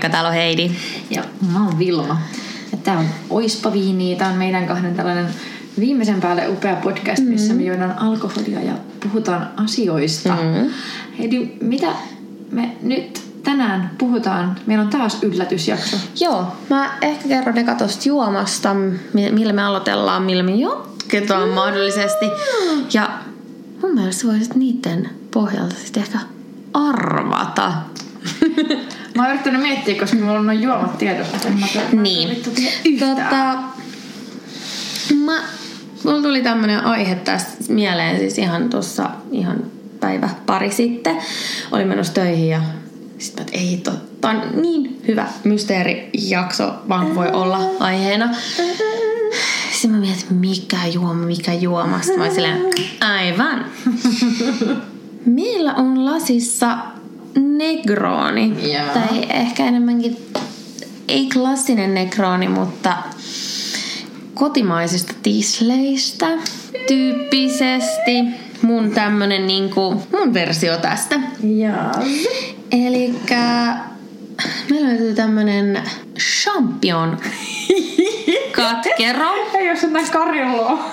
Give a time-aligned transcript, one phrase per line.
[0.00, 0.70] Moikka, täällä on Heidi.
[1.10, 2.20] Ja mä oon Vilma.
[2.72, 4.16] Ja tää on Oispa Viini.
[4.16, 5.26] Tää on meidän kahden tällainen
[5.80, 8.72] viimeisen päälle upea podcast, missä me juodaan alkoholia ja
[9.02, 10.36] puhutaan asioista.
[10.36, 10.70] Mm.
[11.18, 11.86] Heidi, mitä
[12.50, 14.56] me nyt tänään puhutaan?
[14.66, 15.96] Meillä on taas yllätysjakso.
[16.20, 18.74] Joo, mä ehkä kerron eka tosta juomasta,
[19.12, 22.26] mi- millä me aloitellaan, millä me jatketaan mahdollisesti.
[22.92, 23.08] Ja
[23.82, 26.18] mun mielestä voisit niiden pohjalta sitten ehkä
[26.74, 27.72] arvata.
[29.20, 31.36] Mä oon yrittänyt miettiä, koska mulla on noin juomat tiedossa.
[31.92, 32.42] Niin.
[33.00, 33.56] Tota,
[35.14, 35.42] mä,
[36.04, 39.64] mulla tuli tämmönen aihe tästä mieleen siis ihan tuossa ihan
[40.00, 41.16] päivä pari sitten.
[41.72, 42.62] Olin menossa töihin ja
[43.18, 48.28] sit mä, ei totta, on niin hyvä mysteerijakso vaan voi olla aiheena.
[49.72, 52.00] Sitten mä mietin, mikä juoma, mikä juoma.
[52.00, 52.60] Sitten mä olin silleen,
[53.00, 53.64] aivan.
[55.26, 56.78] Meillä on lasissa
[57.38, 58.72] Negroni.
[58.72, 58.94] Joo.
[58.94, 60.16] Tai ehkä enemmänkin,
[61.08, 62.96] ei klassinen Negroni, mutta
[64.34, 66.28] kotimaisista tisleistä
[66.88, 68.24] tyyppisesti.
[68.62, 71.20] Mun tämmönen niinku, mun versio tästä.
[71.56, 71.92] Jaa.
[72.72, 73.14] Eli
[74.70, 75.82] meillä löytyy tämmönen
[76.18, 77.18] champion
[78.56, 79.30] katkero.
[79.54, 80.90] Ei jos näin karjulloa.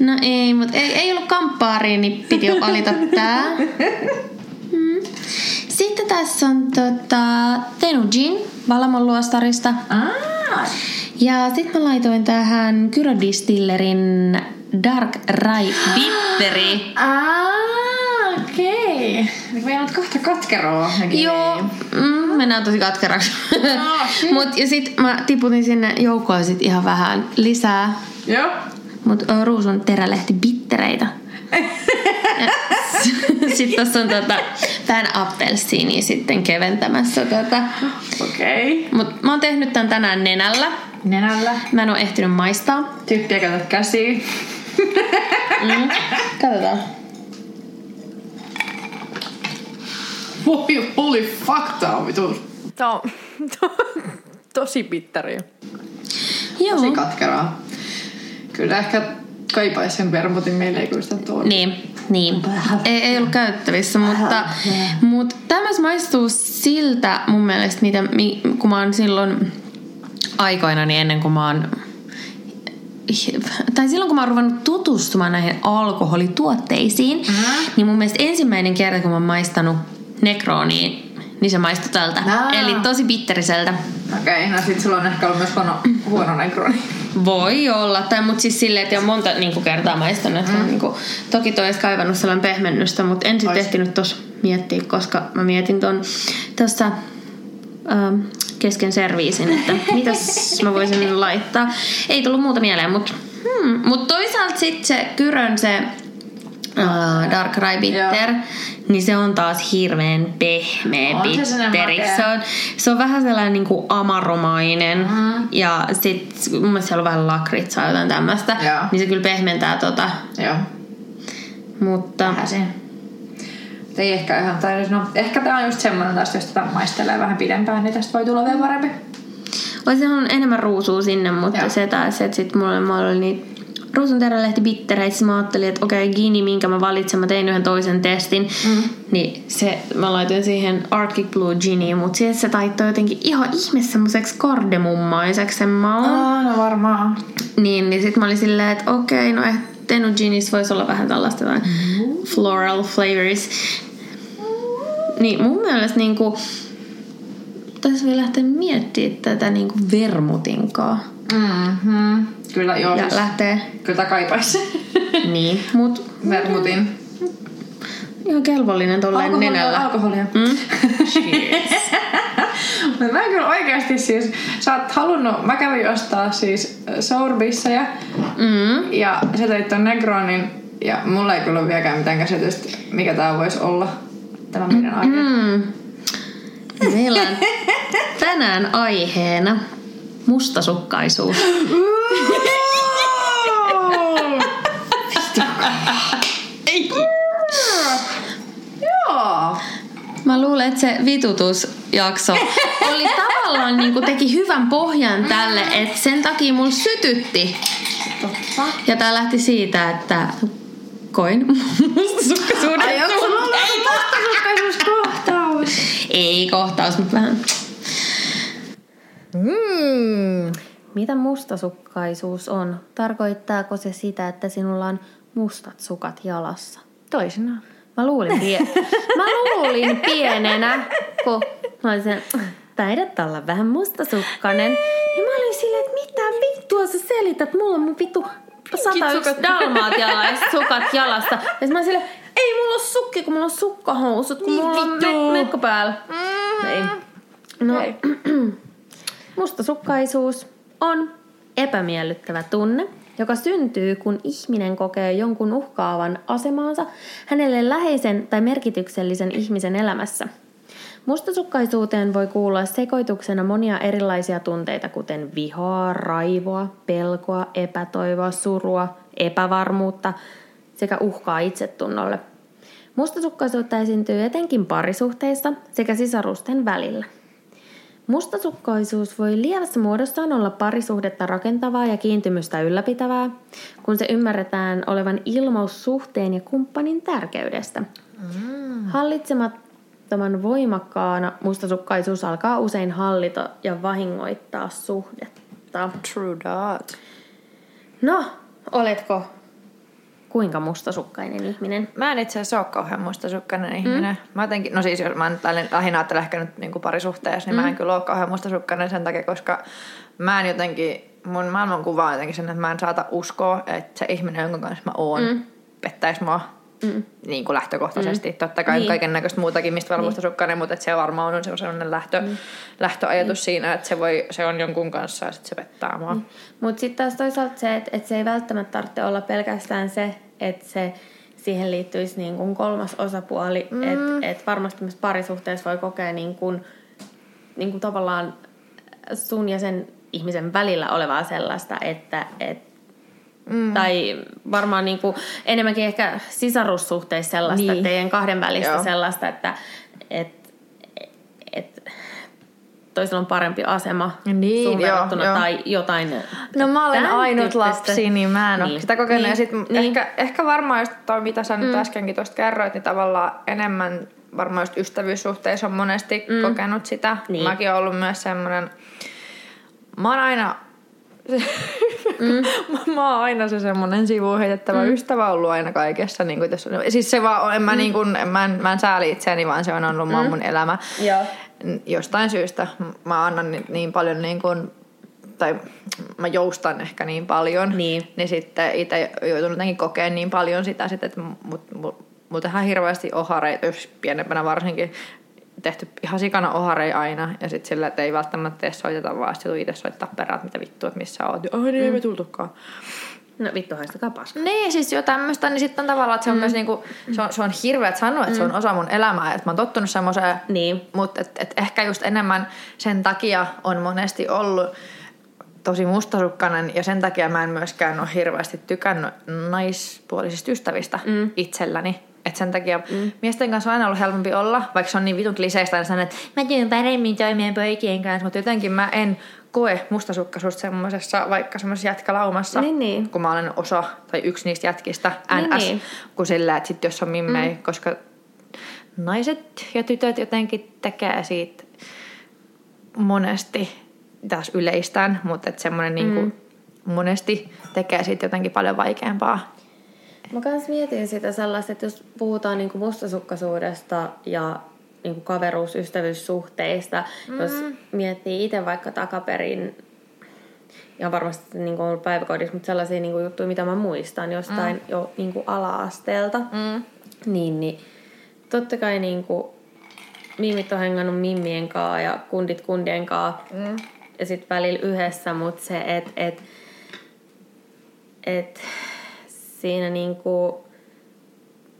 [0.00, 3.44] No ei, mutta ei, ei ollut kamppaariin, niin piti jo valita tää.
[4.72, 5.00] Mm.
[5.78, 7.16] Sitten tässä on tota,
[7.80, 9.74] Tenujin Valamon luostarista.
[9.88, 10.70] Ah.
[11.20, 14.38] Ja sitten mä laitoin tähän Kyrö Distillerin
[14.82, 16.80] Dark Rye Bitteri.
[16.96, 19.20] Ah, okei.
[19.20, 19.62] Okay.
[19.64, 20.90] Meillä on kohta katkeroa.
[21.10, 23.30] Joo, mm, mennään tosi katkeraksi.
[24.18, 24.32] Shit.
[24.32, 27.94] Mut, ja sit mä tiputin sinne joukkoon sit ihan vähän lisää.
[28.26, 28.50] Joo.
[29.04, 31.06] Mut ruusun terälehti bittereitä.
[33.56, 34.34] Sitten tossa on tota,
[34.88, 37.62] vähän appelsiiniä sitten keventämässä tota.
[38.20, 38.86] Okei.
[38.86, 38.98] Okay.
[38.98, 40.72] Mut mä oon tehnyt tän tänään nenällä.
[41.04, 41.54] Nenällä.
[41.72, 42.98] Mä en oo ehtinyt maistaa.
[43.06, 44.18] Tyyppiä käytät käsiä.
[45.62, 45.88] Mm.
[46.40, 46.78] Katsotaan.
[50.46, 52.42] Voi, holy fuck, tää on vitu.
[52.76, 53.00] Tää on
[54.54, 55.38] tosi pitteri.
[56.60, 56.76] Joo.
[56.76, 57.62] Tosi katkeraa.
[58.52, 59.02] Kyllä ehkä
[59.54, 61.42] kaipaisi sen vermutin meille, ei kyllä sitä tuo.
[61.42, 61.74] Niin,
[62.10, 62.42] niin.
[62.84, 64.44] Ei, ei ollut käytettävissä, mutta,
[65.00, 69.52] mutta tämä maistuu siltä mun mielestä, mitä, mi- kun mä oon silloin
[70.38, 71.68] aikoina, niin ennen kuin mä oon
[73.74, 77.70] tai silloin kun mä oon ruvennut tutustumaan näihin alkoholituotteisiin, Mhm.
[77.76, 79.76] niin mun mielestä ensimmäinen kerta, kun mä oon maistanut
[80.22, 80.90] Necronia,
[81.40, 82.22] niin se maistui tältä.
[82.26, 82.50] Aa.
[82.50, 83.74] Eli tosi bitteriseltä.
[84.20, 86.82] Okei, okay, no sit sulla on ehkä ollut myös huono, huono negroni.
[87.24, 90.46] Voi olla, tai mutta siis silleen, että jo monta niin kuin kertaa maistanut.
[90.46, 90.66] Mm.
[90.66, 90.94] Niin kuin,
[91.30, 93.58] toki toi olisi kaivannut sellainen pehmennystä, mutta en Ois.
[93.58, 96.02] ehtinyt tuossa miettiä, koska mä mietin ton
[96.56, 96.84] tuossa
[97.92, 98.20] ähm,
[98.58, 101.68] kesken serviisin, että mitäs mä voisin laittaa.
[102.08, 103.12] Ei tullut muuta mieleen, mutta
[103.42, 103.80] hmm.
[103.84, 105.82] mut toisaalta sitten se Kyrön se
[106.78, 108.34] äh, Dark Rye Bitter,
[108.88, 111.98] niin se on taas hirveän pehmeä On se bitteri.
[111.98, 112.16] makea.
[112.16, 112.40] Se on,
[112.76, 114.98] se on vähän sellainen niinku amaromainen.
[114.98, 115.42] Mhm.
[115.52, 118.56] Ja sit mun mielestä siellä on vähän lakritsaa jotain tämmöistä.
[118.64, 118.80] Joo.
[118.92, 120.10] Niin se kyllä pehmentää tota.
[120.38, 120.54] Joo,
[121.80, 122.74] Mutta vähän sen.
[123.98, 127.36] Ei ehkä ihan, tai no, ehkä tää on just semmonen taas, jos tätä maistelee vähän
[127.36, 128.90] pidempään, niin tästä voi tulla vielä parempi.
[129.86, 131.68] olisi on enemmän ruusua sinne, mutta Joo.
[131.68, 133.57] se taas, että sit mulla, mulla oli niitä
[133.94, 137.62] ruusun terälehti bittereitä, sit mä ajattelin, että okei, Gini, minkä mä valitsen, mä tein yhden
[137.62, 138.82] toisen testin, mm.
[139.10, 143.82] niin se, mä laitoin siihen Arctic Blue Giniin, mutta sitten se taittoi jotenkin ihan ihme
[143.82, 146.04] semmoiseksi kardemummaiseksi sen maun.
[146.04, 147.16] Aa, no varmaan.
[147.56, 151.44] Niin, niin sitten mä olin silleen, että okei, no ehkä Tenuginis voisi olla vähän tällaista
[151.44, 151.62] jotain
[152.24, 153.48] floral flavors.
[155.20, 156.38] Niin mun mielestä niinku,
[157.80, 161.04] tässä voi lähteä miettimään tätä niinku vermutinkaa.
[161.32, 162.26] Mm-hmm.
[162.54, 164.58] Kyllä joo, Ja siis, lähtee, kyllä kaipaisi.
[165.32, 166.98] niin, mut Vermutin.
[168.26, 169.78] ihan kelvollinen tolleen Alkoholia, nenällä.
[169.78, 170.24] alkoholia.
[170.34, 170.56] Mm?
[172.98, 177.86] Mutta mä kyllä oikeasti siis, sä oot halunnut, mä kävin ostaa siis äh, Sourbissejä
[178.36, 178.92] Mm.
[178.92, 180.44] ja sä teit ton Negronin
[180.84, 183.88] ja mulla ei kyllä ole vieläkään mitään käsitystä, mikä tää voisi olla
[184.52, 185.10] tämä meidän aihe.
[185.16, 185.62] Mm.
[186.94, 187.36] Meillä on
[188.20, 189.56] tänään aiheena
[190.28, 191.36] mustasukkaisuus.
[196.66, 196.90] Ei.
[198.80, 199.56] Joo.
[200.24, 202.32] Mä luulen, että se vitutusjakso
[202.88, 207.56] oli tavallaan niin kuin teki hyvän pohjan tälle, että sen takia mulla sytytti.
[208.20, 208.62] Totta.
[208.86, 210.28] Ja tää lähti siitä, että
[211.12, 211.46] koin
[211.94, 212.80] mustasukkaisuuden.
[212.80, 215.70] Ai onko sulla ollut ei, mustasukkaisuuskohtaus?
[216.10, 217.36] ei kohtaus, mutta vähän
[219.34, 220.52] Mm.
[220.94, 222.80] Mitä mustasukkaisuus on?
[222.94, 225.00] Tarkoittaako se sitä, että sinulla on
[225.34, 226.80] mustat sukat jalassa?
[227.10, 227.62] Toisinaan.
[227.96, 228.68] Mä luulin, pie-
[229.18, 230.84] mä luulin pienenä,
[231.24, 231.42] kun
[231.84, 232.22] mä olin sen,
[232.76, 234.72] taidat olla vähän mustasukkainen.
[235.16, 237.52] Ja mä olin silleen, että mitä vittua sä selität?
[237.54, 238.26] Mulla on mun vittu
[238.74, 239.42] 101 sukat.
[239.48, 241.38] dalmaatialaiset sukat jalassa.
[241.60, 244.88] Ja mä olin silleen, ei mulla on sukki, kun mulla on sukkahousut, kun mulla on
[244.88, 245.92] me- mekko päällä.
[246.70, 246.82] Ei.
[247.60, 247.94] No, Ei.
[249.38, 250.46] mustasukkaisuus
[250.80, 251.10] on
[251.56, 252.86] epämiellyttävä tunne,
[253.18, 256.86] joka syntyy, kun ihminen kokee jonkun uhkaavan asemaansa
[257.26, 260.28] hänelle läheisen tai merkityksellisen ihmisen elämässä.
[261.06, 270.12] Mustasukkaisuuteen voi kuulua sekoituksena monia erilaisia tunteita, kuten vihaa, raivoa, pelkoa, epätoivoa, surua, epävarmuutta
[270.76, 272.20] sekä uhkaa itsetunnolle.
[272.96, 277.04] Mustasukkaisuutta esiintyy etenkin parisuhteissa sekä sisarusten välillä.
[278.08, 283.30] Mustasukkaisuus voi lievässä muodossaan olla parisuhdetta rakentavaa ja kiintymystä ylläpitävää,
[283.82, 287.80] kun se ymmärretään olevan ilmaus suhteen ja kumppanin tärkeydestä.
[287.80, 288.84] Mm.
[288.84, 295.90] Hallitsemattoman voimakkaana mustasukkaisuus alkaa usein hallita ja vahingoittaa suhdetta.
[296.14, 296.92] True that.
[298.02, 298.24] No,
[298.72, 299.22] oletko
[300.28, 301.88] kuinka mustasukkainen ihminen?
[301.94, 304.18] Mä en itse asiassa ole kauhean mustasukkainen ihminen.
[304.34, 305.40] Mä jotenkin, no siis jos mä nyt
[305.70, 309.22] lähinnä ajattelen ehkä nyt niin parisuhteessa, niin mä en kyllä ole kauhean mustasukkainen sen takia,
[309.22, 309.62] koska
[310.18, 314.06] mä en jotenkin, mun maailmankuva on jotenkin sen, että mä en saata uskoa, että se
[314.08, 315.42] ihminen, jonka kanssa mä oon, mm.
[315.80, 316.57] pettäisi mua.
[316.82, 317.02] Mm.
[317.26, 318.30] Niin kuin lähtökohtaisesti.
[318.30, 318.36] Mm.
[318.36, 318.80] Totta kai Niin.
[318.80, 318.88] niin.
[318.88, 322.20] kaiken näköistä muutakin, mistä olla mustasukkainen, mutta että se varmaan on se on sellainen lähtö,
[322.20, 322.36] mm.
[322.80, 326.14] lähtöajatus siinä, että se, voi, se on jonkun kanssa ja sitten se pettää mua.
[326.14, 326.22] Mm.
[326.60, 330.64] Mutta sitten taas toisaalta se, että, että se ei välttämättä tarvitse olla pelkästään se, että
[330.64, 330.94] se
[331.36, 333.68] siihen liittyisi niin kuin kolmas osapuoli.
[333.70, 333.82] Mm.
[333.82, 336.64] Että et varmasti myös parisuhteessa voi kokea niin kuin,
[337.56, 338.34] niin kuin tavallaan
[339.14, 342.58] sun ja sen ihmisen välillä olevaa sellaista, että et,
[343.50, 343.74] mm.
[343.74, 344.16] tai
[344.50, 345.16] varmaan niin kuin
[345.46, 347.84] enemmänkin ehkä sisarussuhteissa sellaista, Niin.
[347.84, 348.82] teidän kahden välistä Joo.
[348.82, 349.54] sellaista, että
[350.10, 350.52] et,
[351.52, 351.84] et,
[352.94, 355.36] toisella on parempi asema Niin, sun joo, verrattuna joo.
[355.36, 356.14] tai jotain.
[356.56, 358.80] No mä olen ainut lapsi, niin mä en ole Niin.
[358.80, 359.22] sitä kokenut.
[359.22, 359.30] Niin.
[359.30, 359.76] Ja sit Niin.
[359.76, 364.62] ehkä, ehkä varmaan just toi, mitä sä nyt äskenkin tuosta kerroit, niin tavallaan enemmän varmaan
[364.62, 366.48] just ystävyyssuhteissa on monesti mm.
[366.48, 367.16] kokenut sitä.
[367.28, 367.44] Niin.
[367.44, 368.70] Mäkin olen ollut myös semmoinen,
[369.96, 370.56] mä oon aina
[372.18, 372.44] mm.
[372.94, 374.92] mä, oon aina se semmoinen sivuun heitettävä mm.
[374.92, 376.24] ystävä ollut aina kaikessa.
[376.24, 377.78] Niin kuin tässä, siis se vaan en mä, mm.
[377.78, 380.14] niin kuin, en, mä, en, mä en sääli itseäni, vaan se on ollut mm.
[380.14, 380.78] mun elämä.
[381.64, 382.66] N- Jostain syystä
[383.04, 384.70] mä annan niin, niin paljon niin kuin,
[385.38, 385.56] tai
[386.16, 388.12] mä joustan ehkä niin paljon, Niin.
[388.16, 392.64] niin sitten itse joutunut jotenkin kokeen niin paljon sitä, sit, että mut, mut, mut tehdään
[392.64, 394.92] hirveästi ohareita, jos pienempänä varsinkin
[395.62, 399.58] tehty ihan sikana oharei aina, ja sitten sillä, että ei välttämättä edes soiteta, vaan sitten
[399.58, 401.54] itse soittaa perään, mitä vittua, että missä oot.
[401.54, 402.50] Ai niin, ei me tultukaan.
[403.38, 404.40] No vittu, haistakaa paska.
[404.40, 406.40] Niin, siis jo tämmöistä, niin sitten on tavallaan, että se on mm.
[406.40, 408.36] myös niinku, se on, se on hirveä sanoa, että mm.
[408.36, 410.88] se on osa mun elämää, että mä oon tottunut semmoiseen, Niin.
[410.92, 412.48] mutta et, et ehkä just enemmän
[412.78, 414.66] sen takia on monesti ollut
[415.64, 419.14] tosi mustasukkainen ja sen takia mä en myöskään ole hirveästi tykännyt
[419.50, 421.30] naispuolisista ystävistä mm.
[421.36, 422.07] itselläni.
[422.28, 423.12] Et sen takia mm.
[423.22, 426.02] miesten kanssa on aina ollut helpompi olla, vaikka se on niin vitun kliseistä aina sanoa,
[426.02, 429.18] että mä työn paremmin toimien poikien kanssa, mutta jotenkin mä en
[429.52, 433.10] koe mustasukkaisuutta semmoisessa vaikka semmoisessa jätkälaumassa, Niin, niin.
[433.10, 435.82] kun mä olen osa tai yksi niistä jätkistä, Niin, NS, niin.
[436.16, 437.62] kuin sillä, että sit jos on mimmei, mm.
[437.62, 437.96] koska
[438.96, 441.64] naiset ja tytöt jotenkin tekee siitä
[442.96, 443.68] monesti,
[444.28, 446.14] taas yleistään, mutta että semmoinen mm.
[446.14, 446.36] niinku
[446.84, 449.56] monesti tekee siitä jotenkin paljon vaikeampaa.
[450.32, 454.60] Mä kans mietin sitä sellaista, että jos puhutaan niinku mustasukkaisuudesta ja
[455.04, 457.40] niinku kaveruus, ystävyyssuhteista, mm.
[457.40, 457.52] jos
[457.92, 459.76] miettii itse vaikka takaperin,
[460.98, 464.82] ja varmasti niinku ollut päiväkodissa, mutta sellaisia niinku juttuja, mitä mä muistan jostain mm.
[464.88, 466.82] jo niinku ala-asteelta, Mm.
[467.26, 467.78] niin, niin
[468.50, 469.54] totta kai niinku
[470.38, 473.76] mimmit on hengannut mimmien kaa ja kundit kundien kaa Mm.
[474.18, 476.42] ja sitten välillä yhdessä, mutta se, että et,
[478.26, 478.60] et,
[479.60, 480.64] siinä niinku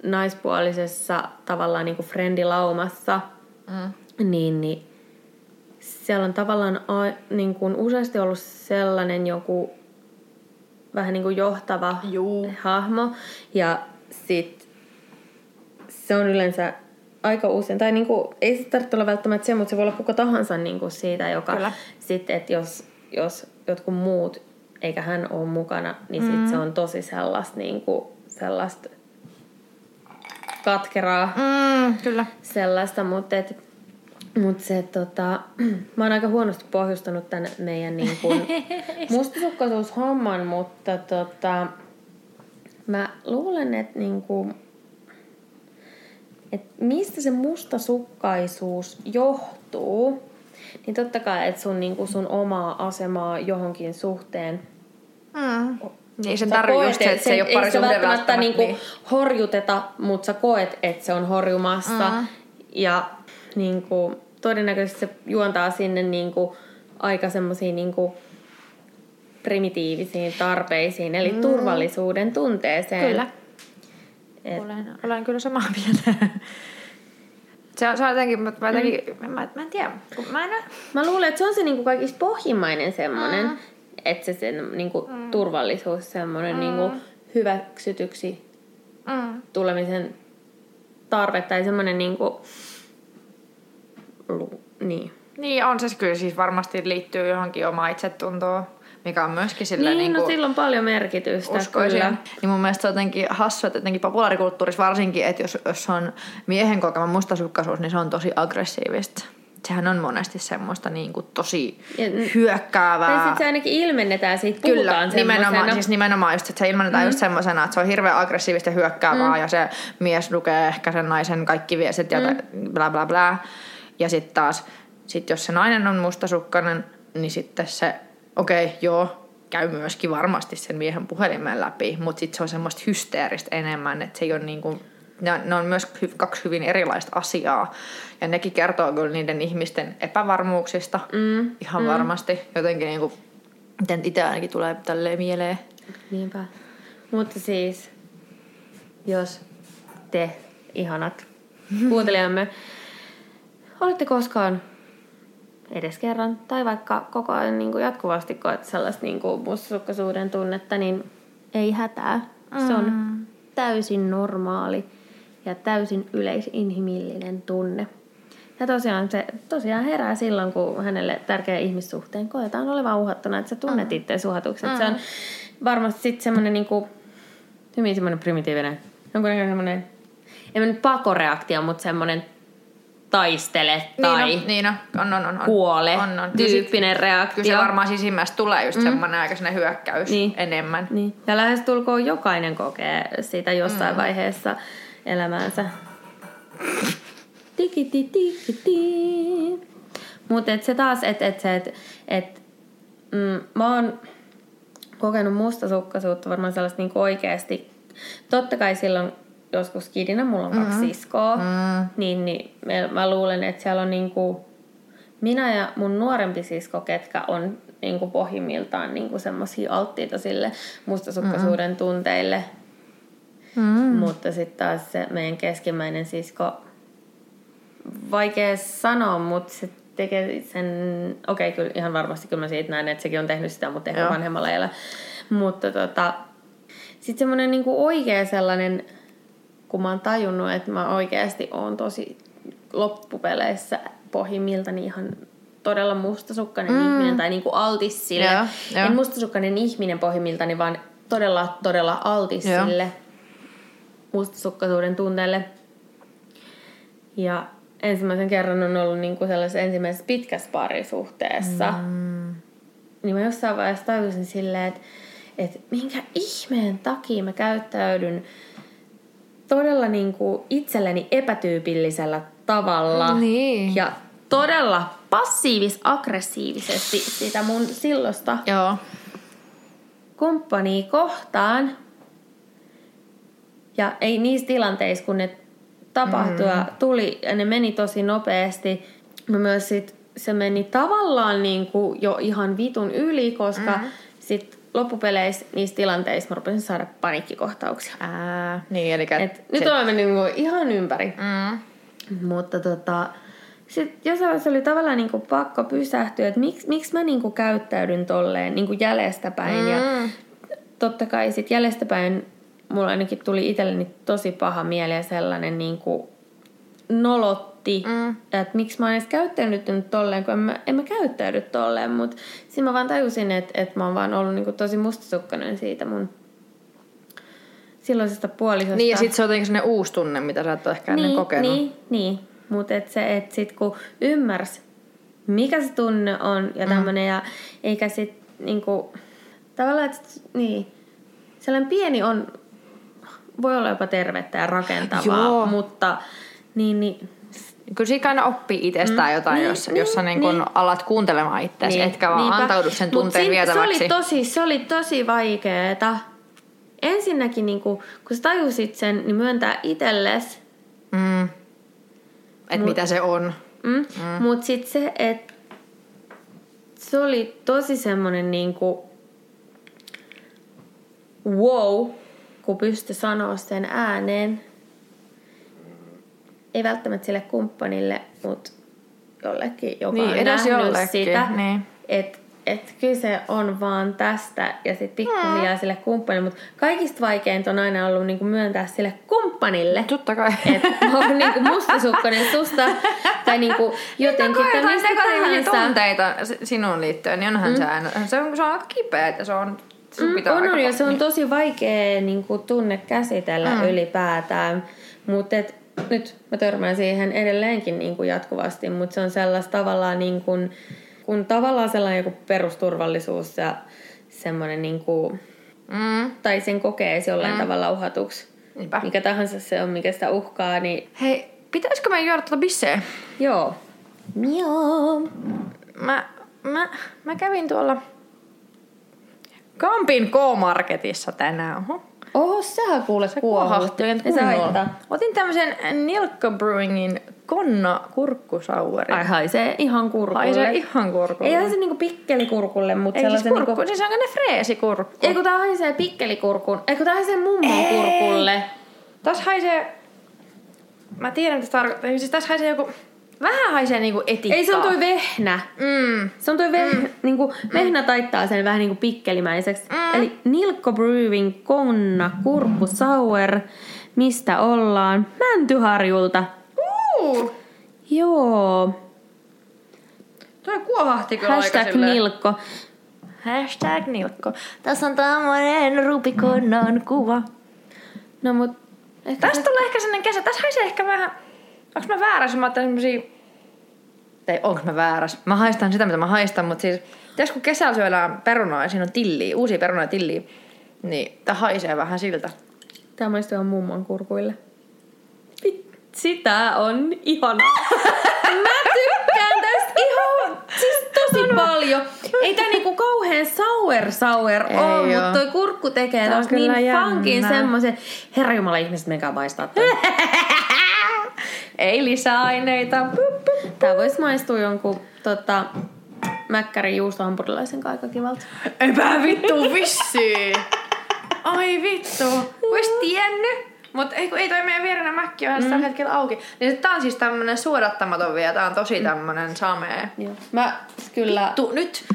[0.03, 3.21] naispuolisessa tavallaan niinku friendilaumassa,
[3.71, 4.31] Mm.
[4.31, 4.87] niin, niin
[5.81, 9.71] siellä on tavallaan a, niin kuin useasti ollut sellainen joku
[10.95, 12.47] vähän niin kuin johtava Juu.
[12.61, 13.13] hahmo.
[13.55, 13.79] Ja
[14.11, 14.69] sit
[15.89, 16.73] se on yleensä
[17.23, 19.97] aika usein, tai niin kuin, ei se tarvitse olla välttämättä se, mutta se voi olla
[19.97, 24.43] kuka tahansa niin kuin siitä, joka sitten, että jos, jos jotkut muut,
[24.83, 26.31] eikä hän ole mukana, niin mm.
[26.31, 28.89] sit se on tosi sellaista, niin kuin, sellaista
[30.65, 32.27] katkeraa Mm, kyllä.
[32.43, 33.57] sellaista, mutta et,
[34.43, 35.41] Mutta se tota,
[35.97, 38.47] mä oon aika huonosti pohjustanut tän meidän niin kun
[39.17, 41.67] mustasukkaisuushomman, mutta tota,
[42.87, 44.55] mä luulen, että niin kun,
[46.53, 50.23] et mistä se mustasukkaisuus johtuu,
[50.87, 54.61] niin totta kai, että sun, niin kun sun omaa asemaa johonkin suhteen
[55.35, 55.79] Mm.
[56.25, 58.37] Niin sen tarvii just se, että se ei ole parisuhde välttämättä välttämättä.
[58.37, 58.77] niinku Niin.
[59.11, 62.09] horjuteta, mutta sä koet, että se on horjumassa.
[62.11, 62.27] Mm.
[62.73, 63.11] Ja
[63.57, 66.57] niinku, todennäköisesti se juontaa sinne niinku,
[66.99, 68.15] aika semmoisiin niinku,
[69.43, 71.41] primitiivisiin tarpeisiin, eli mm.
[71.41, 73.11] turvallisuuden tunteeseen.
[73.11, 73.27] Kyllä.
[74.45, 76.27] Et, Olen, olen kyllä samaa mieltä.
[77.79, 79.31] Se on, se on jotenkin, mutta mä, jotenkin, mm.
[79.31, 80.51] mä, mä en tiedä, kun mä en
[80.95, 83.51] mä luulen, että se on se niinku, kaikista pohjimmainen semmoinen, Mm.
[83.51, 83.59] mm.
[84.05, 85.31] että se sen niinku, mm.
[85.31, 86.61] turvallisuus, semmoinen mm.
[86.61, 86.91] niinku,
[87.35, 88.51] hyväksytyksi
[89.07, 89.43] mm.
[89.53, 90.15] tulemisen
[91.11, 92.41] tarve tai semmoinen niinku,
[94.29, 95.13] lu, niin.
[95.39, 98.63] Niin on se kyllä siis varmasti liittyy johonkin omaan itsetuntoon,
[99.05, 102.01] mikä on myöskin sillä Niin, niin no kuin, sillä on paljon merkitystä uskoisin.
[102.01, 102.15] kyllä.
[102.43, 106.13] Niin mun mielestä se on jotenkin hassua, että jotenkin populaarikulttuurissa varsinkin, että jos, jos on
[106.47, 109.25] miehen kokema mustasukkaisuus, niin se on tosi aggressiivista.
[109.69, 113.09] Sehän on monesti semmoista niin kuin tosi Ja- hyökkäävää.
[113.09, 115.75] Tai sitten se ainakin ilmennetään, siitä Kyllä, puhutaan nimenomaan, semmosena.
[115.75, 117.09] siis nimenomaan just, että se ilmennetään mm.
[117.09, 119.41] just semmoisena, että se on hirveän aggressiivista ja hyökkäävää mm.
[119.41, 122.73] ja se mies lukee ehkä sen naisen kaikki viestit ja mm.
[122.73, 123.37] bla bla bla.
[123.99, 124.65] Ja sitten taas,
[125.07, 127.95] sit jos se nainen on mustasukkainen, niin sitten se,
[128.39, 132.83] okei, okay, joo, käy myöskin varmasti sen miehen puhelimen läpi, mutta sitten se on semmoista
[132.87, 134.81] hysteeristä enemmän, että se ei ole niin kuin,
[135.21, 137.75] ne on, ne on myös kaksi hyvin erilaista asiaa.
[138.21, 141.51] Ja nekin kertoo kyllä niiden ihmisten epävarmuuksista mm.
[141.61, 141.89] ihan mm.
[141.89, 142.41] varmasti.
[142.55, 143.13] Jotenkin niin kuin,
[143.81, 145.59] miten itse ainakin tulee tälleen mieleen.
[146.11, 146.45] Niinpä.
[147.11, 147.91] Mutta siis,
[149.07, 149.41] jos
[150.11, 150.31] te,
[150.75, 151.27] ihanat
[151.89, 152.49] kuuntelijamme,
[153.81, 154.63] olette koskaan
[155.71, 160.79] edes kerran tai vaikka koko ajan niin kuin jatkuvasti koet sellaista niin kuin mustasukkaisuuden tunnetta,
[160.79, 161.11] niin
[161.55, 162.21] ei hätää.
[162.67, 163.17] Se on
[163.55, 164.85] täysin normaali
[165.45, 167.87] ja täysin yleisinhimillinen tunne.
[168.61, 173.57] Ja tosiaan se tosiaan herää silloin, kun hänelle tärkeä ihmissuhteen koetaan olevan uhattuna, että sä
[173.57, 173.97] tunnet mm.
[173.97, 174.67] itse uhatuksi.
[174.67, 174.77] Mm.
[174.77, 174.97] Se on
[175.65, 176.89] varmasti sitten semmoinen niinku,
[177.77, 178.79] hyvin semmoinen primitiivinen,
[179.15, 179.87] jonkunlainen semmoinen,
[180.55, 182.25] ei nyt pakoreaktio, mutta semmoinen
[183.11, 185.45] taistele tai Niin, no, niin no, on, on, on, on.
[185.45, 186.31] kuole on, on.
[186.37, 187.43] tyyppinen reaktio.
[187.45, 188.85] Kyllä se varmaan sisimmästä tulee just mm.
[188.85, 190.35] semmoinen hyökkäys Niin.
[190.37, 190.89] enemmän.
[190.91, 191.15] Niin.
[191.27, 193.97] Ja lähestulkoon jokainen kokee sitä jossain mm.
[193.97, 194.57] vaiheessa
[195.07, 195.65] elämäänsä.
[197.57, 199.69] Tikiti, tikiti.
[200.29, 201.71] Mutta se taas, että et se, että
[202.09, 202.43] et,
[203.13, 204.01] mm, mä oon
[204.99, 207.71] kokenut mustasukkaisuutta varmaan sellaista niinku oikeasti.
[208.31, 209.13] Totta kai silloin
[209.53, 210.87] joskus kidinä, mulla on kaksi mm-hmm.
[210.87, 211.43] siskoa, mm.
[211.97, 214.49] niin, niin mä- mä luulen, että siellä on niinku
[215.21, 220.53] minä ja mun nuorempi sisko, ketkä on niinku pohjimmiltaan niinku semmoisia alttiita sille
[220.87, 222.45] mustasukkaisuuden tunteille.
[223.57, 223.63] Mm.
[223.97, 226.53] Mutta sitten taas se meidän keskimmäinen sisko,
[228.11, 230.67] vaikea sanoa, mutta se tekee sen,
[231.29, 233.91] okei okay, kyllä ihan varmasti kyllä mä siitä näen, että sekin on tehnyt sitä, mutta
[233.91, 234.11] ehkä Joo.
[234.11, 234.69] vanhemmalla iällä.
[235.31, 236.15] Mutta tota,
[237.01, 238.85] sitten semmoinen niinku oikea sellainen,
[239.69, 242.19] kun mä oon tajunnut, että mä oikeasti oon tosi
[242.73, 245.09] loppupeleissä pohjimmiltani ihan
[245.63, 246.81] todella mustasukkainen mm.
[246.81, 248.25] ihminen tai niinku altis sille.
[248.25, 248.45] Joo,
[248.75, 248.87] joo.
[248.87, 252.65] En mustasukkainen ihminen pohjimmiltani, vaan todella, todella altis Joo.
[252.65, 252.93] sille
[254.13, 255.45] mustasukkaisuuden tunteelle.
[257.17, 257.47] Ja
[257.83, 261.75] ensimmäisen kerran on ollut niinku sellaisessa ensimmäisessä pitkässä parisuhteessa.
[261.87, 262.35] Mm.
[263.03, 264.81] Niin mä jossain vaiheessa tajusin silleen, että,
[265.39, 268.25] että minkä ihmeen takia mä käyttäydyn
[269.49, 273.15] todella niinku itselleni epätyypillisellä tavalla.
[273.15, 273.75] Niin.
[273.75, 273.93] Ja
[274.29, 278.77] todella passiivis-aggressiivisesti sitä mun sillosta Joo.
[280.17, 281.77] kumppania kohtaan.
[283.77, 285.39] Ja ei niissä tilanteissa, kun ne
[285.95, 288.83] tapahtui ja tuli ja ne meni tosi nopeasti.
[289.27, 293.89] Mä myös sit, se meni tavallaan niin kuin jo ihan vitun yli, koska mm.
[294.21, 297.95] sit loppupeleissä niissä tilanteissa mä rupesin saada paniikkikohtauksia.
[298.01, 301.13] Ää, niin, eli Et nyt ollaan mennyt niinku ihan ympäri.
[301.17, 301.59] Mm.
[302.27, 303.07] Mutta tota,
[303.67, 308.55] sitten jossain vaiheessa oli tavallaan niinku pakko pysähtyä, että miksi, miksi mä niinku käyttäydyn tolleen
[308.55, 309.65] niinku jäljestäpäin.
[309.65, 309.71] Mm.
[309.71, 309.79] Ja
[310.79, 312.27] totta kai sitten jäljestäpäin
[312.69, 316.11] mulla ainakin tuli itselleni tosi paha mieli ja sellainen niinku
[317.69, 318.41] nolotti, mm.
[318.41, 321.91] että miksi mä oon edes käyttänyt nyt tolleen, kun en mä, en mä käyttäydy tolleen,
[321.91, 322.17] mutta
[322.49, 326.09] siinä mä vaan tajusin, että, että mä oon vaan ollut niinku tosi mustasukkainen siitä mun
[327.81, 328.77] silloisesta puolisosta.
[328.77, 331.07] Niin, ja sitten se on jotenkin sellainen uusi tunne, mitä sä et ole ehkä ennen
[331.07, 331.53] niin, kokenut.
[331.53, 332.19] Niin, niin.
[332.49, 334.61] mutta et se, että sit kun ymmärsi,
[335.27, 337.23] mikä se tunne on ja tämmönen, ja
[337.65, 338.93] eikä sit niinku,
[339.57, 340.01] tavallaan, että
[340.35, 340.67] niin,
[341.41, 342.27] sellainen pieni on,
[343.43, 345.47] voi olla jopa tervettä ja rakentavaa, Joo.
[345.47, 345.97] mutta
[346.55, 347.09] niin, niin
[347.75, 350.49] Kyllä siinä aina oppii itsestään jotain, Niin, jos, niin, jos sä niin kun niin.
[350.55, 352.37] alat kuuntelemaan itseäsi, etkä vaan niinpä.
[352.37, 353.79] antaudu sen Mut tunteen sin- vietäväksi.
[353.79, 355.97] Se oli tosi, se oli tosi vaikeeta.
[356.83, 360.39] Ensinnäkin, niin kun, kun sä tajusit sen, niin myöntää itsellesi.
[360.93, 361.29] Mm.
[362.51, 363.33] Et mitä se on.
[363.63, 363.73] Mm.
[363.73, 364.23] Mm.
[364.23, 365.35] Mutta sitten se, että
[366.75, 368.79] se oli tosi semmoinen niin kuin
[371.27, 371.91] wow,
[372.43, 374.41] kun pystyi sanoa sen ääneen.
[376.55, 378.51] Ei välttämättä sille kumppanille, mutta
[379.25, 381.27] jollekin, joka Niin, on edes nähnyt jollekin, sitä.
[381.37, 381.63] niin.
[381.89, 385.59] Että et kyse on vaan tästä ja sitten pikkuhiljaa Mm.
[385.59, 386.25] sille kumppanille.
[386.25, 389.85] Mutta kaikista vaikeinta on aina ollut niinku myöntää sille kumppanille.
[389.89, 390.31] Totta kai.
[390.55, 392.63] Että oon niinku mustasukkainen susta.
[393.25, 394.35] Tai niinku jotenkin.
[394.35, 395.67] Koet tai jotain mistä negatiivisia tahansa.
[395.67, 397.57] tunteita s- sinuun liittyen, niin onhan mm.
[397.57, 399.57] se aina, se on, se on aika kipeä, että se on,
[399.91, 403.51] sun Mm, pitää on, aika on, ja se on tosi vaikea niin kuin, tunne käsitellä
[403.55, 403.63] mm.
[403.69, 404.65] ylipäätään.
[405.07, 405.37] Mutta
[405.91, 410.51] nyt mä törmään siihen edelleenkin niin kuin jatkuvasti, mutta se on sellaista tavallaan niin kuin,
[411.07, 413.57] kun tavallaan sellainen joku perusturvallisuus ja
[414.09, 415.21] semmoinen niin kuin,
[415.69, 416.11] Mm.
[416.23, 417.41] tai sen kokee jollain mm.
[417.41, 418.29] tavalla uhatuksi.
[418.55, 418.81] Niinpä.
[418.85, 422.83] Mikä tahansa se on, mikä sitä uhkaa, niin Hei, pitäisikö meidän juoda tuota bisseä?
[423.21, 423.55] joo.
[424.39, 425.01] Joo.
[425.81, 426.09] Mä,
[426.43, 426.69] mä,
[427.05, 427.83] mä kävin tuolla
[429.59, 431.57] Kampin K-Marketissa tänään.
[431.57, 431.83] Oho.
[432.19, 434.79] Oho, sehän kuule Se kuohahti oikein Ei se haittaa.
[434.91, 435.57] Otin tämmöisen
[435.87, 438.95] Nilkka Brewingin Konna kurkkusaueri.
[438.95, 440.19] Ai haisee ihan kurkulle.
[440.19, 441.31] Haisee ihan kurkulle.
[441.31, 443.67] Ei haise niinku pikkelikurkulle, mutta siis sellaisen kurkku, niinku...
[443.67, 444.97] siis onko ne freesikurkku?
[445.03, 446.61] Ei kun tää haisee pikkelikurkun.
[446.67, 448.43] Ei kun tää haisee mummon kurkulle.
[449.03, 449.79] Tässä haisee...
[450.97, 451.91] Mä tiedän, että tarkoittaa.
[451.91, 452.69] Siis tässä haisee joku...
[453.21, 454.37] Vähän haisee niinku etikkaa.
[454.37, 455.41] Ei se on toi vehnä.
[455.57, 456.11] Mm.
[456.19, 456.73] Se on toi veh...
[456.73, 456.89] Mm.
[457.03, 459.63] Niinku, vehnä taittaa sen vähän niinku pikkelimäiseksi.
[459.71, 459.95] Mm.
[459.95, 463.41] Eli Nilkko Brewing Konna Kurkku Sour.
[463.97, 465.07] Mistä ollaan?
[465.19, 466.25] Mäntyharjulta.
[466.99, 467.33] Uh,
[467.91, 468.81] Joo.
[470.43, 471.79] toi kuohahti kyllä Hashtag aika.
[471.79, 472.35] Nilkko.
[473.25, 474.33] Hashtag Nilkko.
[474.63, 477.23] Tässä on tämmönen rupikonnan kuva.
[478.23, 478.51] No mut...
[479.21, 480.23] Tästä tulee ehkä sellainen kesä.
[480.23, 481.11] Tässä haisee ehkä vähän...
[481.79, 482.39] Onks mä väärässä?
[482.39, 483.01] Mä ajattelin semmosia...
[484.27, 485.19] Tai onks mä väärässä?
[485.25, 486.81] Mä haistan sitä, mitä mä haistan, mutta siis...
[487.17, 490.23] Tiedätkö, kun kesällä syödään perunaa ja siinä on tilliä, uusia perunoja ja tilliä,
[490.83, 492.31] niin tää haisee vähän siltä.
[492.97, 494.35] Tää maistuu ihan mummon kurkuille.
[495.45, 497.53] Vitsi, tää on ihanaa.
[498.43, 501.83] Mä tykkään tästä ihan siis tosi paljon.
[502.23, 506.53] Ei tää niinku kauhean sour sour Ei oo, mutta toi kurkku tekee tosta niin
[506.85, 507.29] funkin jännä.
[507.29, 507.79] semmosen.
[508.17, 509.49] Herra Jumala ihmiset, menkää maistaa.
[511.59, 512.85] Ei lisäaineita.
[512.85, 513.59] Pup, pup.
[513.59, 515.45] Tää vois maistua jonkun tota,
[516.29, 518.23] mäkkärin juustohampurilaisen kanssa aika kivalta.
[518.61, 520.33] Epä vittu vissi.
[521.25, 522.35] Ai vittu.
[522.43, 523.49] Ois tiennyt.
[523.73, 525.51] Mutta ei, ei toi meidän vierenä mäkki ole mm.
[525.51, 526.19] tällä hetkellä auki.
[526.41, 528.33] Niin tää on siis tämmönen suodattamaton vielä.
[528.33, 529.89] Tää on tosi tämmönen samee.
[529.99, 530.13] Joo.
[530.33, 530.61] Mä
[530.95, 531.33] kyllä...
[531.37, 531.85] Tu, nyt.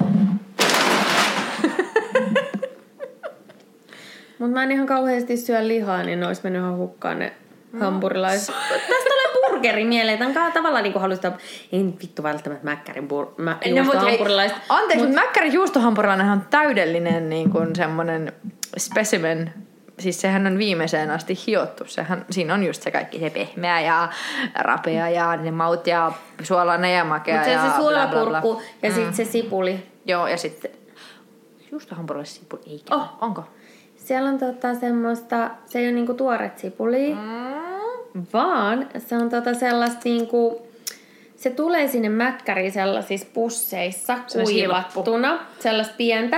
[4.39, 7.33] Mut mä en ihan kauheasti syö lihaa, niin ne ois mennyt ihan hukkaan ne
[7.79, 8.55] hampurilaiset.
[8.69, 10.33] Tästä tulee burgeri mieleen.
[10.33, 11.31] Tän tavallaan niinku halusta...
[11.71, 13.33] Ei nyt vittu välttämättä mäkkärin bur...
[13.37, 14.19] mä, No, mut hei,
[14.69, 18.33] anteeksi, mutta Mäkkärin juustohampurilainen on täydellinen niin kuin semmonen
[18.77, 19.53] specimen.
[19.99, 21.85] Siis sehän on viimeiseen asti hiottu.
[21.87, 24.09] Sehän, siinä on just se kaikki se pehmeä ja
[24.55, 28.89] rapea ja ne maut ja suolainen ja makea Mut se ja on se suolakurkku ja
[28.89, 28.95] mm.
[28.95, 29.85] sit se sipuli.
[30.05, 30.71] Joo, ja sitten
[31.71, 32.95] juustohampurilaisen sipuli eikä.
[32.95, 33.09] Oh.
[33.21, 33.43] Onko?
[34.03, 37.13] Siellä on tota semmoista, se ei ole niinku tuoret sipuli,
[38.13, 38.25] Mm.
[38.33, 40.67] vaan se on tota sellaista niinku,
[41.35, 46.37] se tulee sinne mäkkäriin sellaisissa pusseissa Se kuivattuna, sellaista pientä.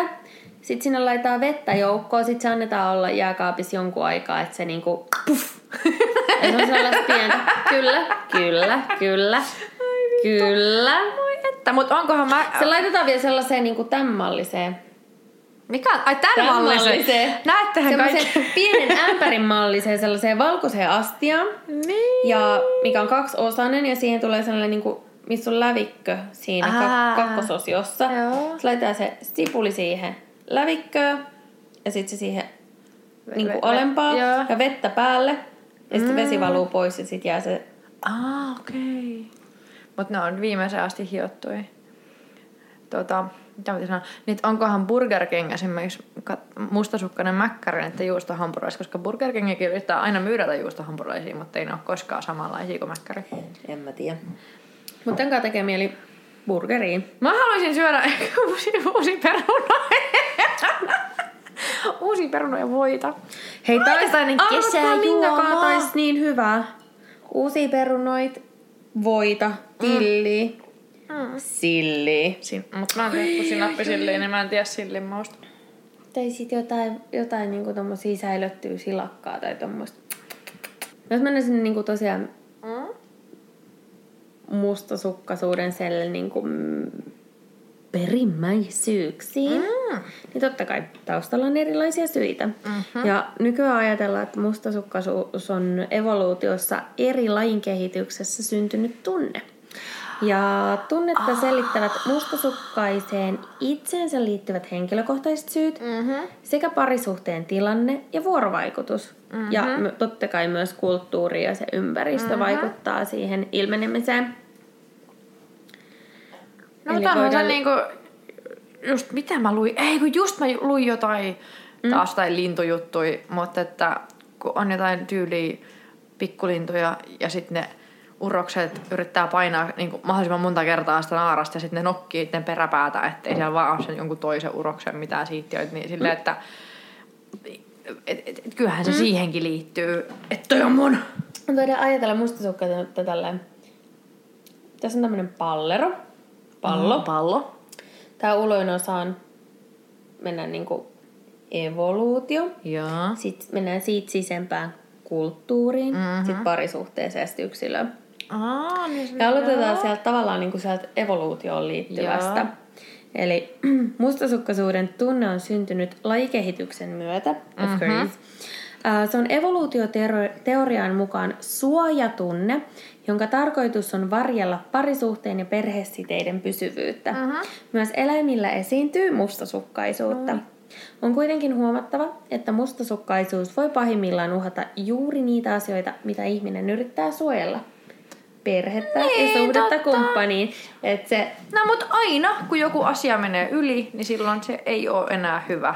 [0.62, 5.08] Sitten sinne laitetaan vettä joukkoon, sitten se annetaan olla jääkaapissa jonkun aikaa, että se niinku
[5.28, 5.56] puff.
[6.41, 7.38] Ja se on sellaista pientä.
[7.69, 9.41] Kyllä, kyllä, kyllä,
[10.23, 10.99] kyllä.
[11.15, 12.45] Moi että, mutta onkohan mä...
[12.60, 14.85] Se laitetaan vielä sellaiseen niinku tämmalliseen.
[15.67, 15.99] Mikä on?
[16.06, 17.38] Ai tän malliseen.
[17.45, 18.51] Näettehän Semmoisen kaikki.
[18.56, 21.47] pienen ämpärin malliseen sellaiseen valkoiseen astiaan.
[21.67, 22.30] Niin.
[22.30, 27.15] Ja mikä on kaksiosainen ja siihen tulee sellainen niinku, missä on lävikkö siinä Aa.
[27.15, 28.04] kak- kakkososiossa.
[28.12, 28.56] Joo.
[28.58, 30.15] Se laitetaan se sipuli siihen
[30.49, 31.28] lävikköön
[31.86, 32.43] ja sitten se siihen
[33.36, 34.45] niinku ve- alempaa joo.
[34.49, 35.36] ja vettä päälle.
[35.91, 37.67] Ja sitten vesi valuu pois ja sitten jää se...
[38.01, 38.78] Ah, okei.
[38.78, 39.41] Okay.
[39.97, 41.63] Mutta ne on viimeisen asti hiottuja.
[42.89, 43.25] Tota,
[43.57, 46.05] mitä mä sanoa, niin että onkohan Burger King esimerkiksi
[46.71, 51.79] mustasukkainen mäkkäri, että juustohampurilaisia, koska Burger Kingikin yrittää aina myydä juustohampurilaisia, mutta ei ne ole
[51.83, 53.21] koskaan samanlaisia kuin mäkkäri.
[53.67, 54.17] En mä tiedä.
[55.05, 55.93] Mutta enkä tekee mieli
[56.47, 57.11] burgeriin.
[57.19, 58.03] Mä haluaisin syödä
[58.47, 59.75] uusi, uusi peruna.
[62.01, 63.13] uusi peruna ja voita.
[63.67, 65.61] Hei, arvatkaa, kesäjuoma.
[65.61, 66.63] tais niin hyvä.
[67.31, 68.43] Uusia perunoit,
[69.03, 70.64] voita, tilli, mm.
[71.37, 72.37] Silli.
[72.41, 75.35] Sin- mutta mä oon tehnyt kun sinappisilliin, niin mä en tiedä sillin mausta.
[76.13, 79.99] Tai sit jotain, jotain niinku tommosia säilöttyä silakkaa tai tommoista.
[81.09, 82.29] Jos mennään sinne niinku tosiaan
[82.65, 82.93] Mm?
[84.55, 86.91] mustasukkaisuuden selle niinku mm,
[87.91, 89.99] perimmäisyyksiin, mm.
[90.33, 92.45] niin totta kai taustalla on erilaisia syitä.
[92.45, 93.05] Mm-hmm.
[93.05, 99.41] Ja nykyään ajatellaan, että mustasukkaisuus on evoluutiossa eri lajin kehityksessä syntynyt tunne.
[100.21, 106.28] Ja tunnetta selittävät mustasukkaiseen itseensä liittyvät henkilökohtaiset syyt Mm-hmm.
[106.43, 109.15] sekä parisuhteen tilanne ja vuorovaikutus.
[109.34, 109.51] Mm-hmm.
[109.51, 109.65] Ja
[109.97, 112.43] totta kai myös kulttuuri ja se ympäristö mm-hmm.
[112.45, 114.36] vaikuttaa siihen ilmenemiseen.
[116.86, 117.69] No Eli mutta voidaan- niinku,
[118.88, 121.38] just mitä mä luin, ei kun just mä luin jotain,
[121.84, 121.89] mm.
[121.89, 123.97] taas jotain lintujuttuja, mutta että
[124.39, 125.58] kun on jotain tyyliä
[126.17, 127.69] pikkulintuja ja sitten ne
[128.25, 132.41] urokset yrittää painaa niin kuin mahdollisimman monta kertaa sitä naarasta ja sitten ne nokkii itse
[132.41, 136.35] peräpäätä, ettei siellä vaan ole sen jonkun toisen uroksen mitään siittiöitä, niin silleen, että
[138.07, 138.97] et, et, et, kyllähän se mm.
[138.97, 140.97] siihenkin liittyy, että toi on mun.
[141.55, 143.41] Voidaan ajatella mustasukkaisuutta tälleen.
[144.81, 145.91] Tässä on tämmöinen pallero.
[146.61, 146.97] Pallo.
[146.97, 147.55] Mm, pallo.
[148.17, 149.15] Tämä uloin osa on,
[150.21, 150.88] mennään niinku
[151.51, 152.51] evoluutio.
[152.63, 153.15] Joo.
[153.15, 156.25] Sitten mennään siitä sisempään kulttuuriin, mm-hmm.
[156.25, 157.93] sitten parisuhteeseen ja sitten yksilöön.
[158.29, 162.39] Aa, niin Ja aloitetaan sieltä tavallaan niin kuin sieltä evoluutioon liittyvästä.
[162.39, 162.47] Joo.
[163.15, 163.55] Eli
[163.97, 167.79] mustasukkaisuuden tunne on syntynyt lajikehityksen myötä, of Mhm.
[167.79, 168.13] course.
[168.83, 172.61] Ää, Se on evoluutioteorian mukaan suojatunne,
[173.07, 177.11] jonka tarkoitus on varjella parisuhteen ja perhesiteiden pysyvyyttä.
[177.11, 177.31] Mhm.
[177.71, 180.38] Myös eläimillä esiintyy mustasukkaisuutta.
[181.01, 187.59] On kuitenkin huomattava, että mustasukkaisuus voi pahimmillaan uhata juuri niitä asioita, mitä ihminen yrittää suojella.
[188.45, 189.79] Perhettä Niin, ja suhdetta totta.
[189.84, 190.53] kumppaniin.
[190.84, 195.08] Että se No mutta aina, kun joku asia menee yli, niin silloin se ei ole
[195.10, 195.75] enää hyvä.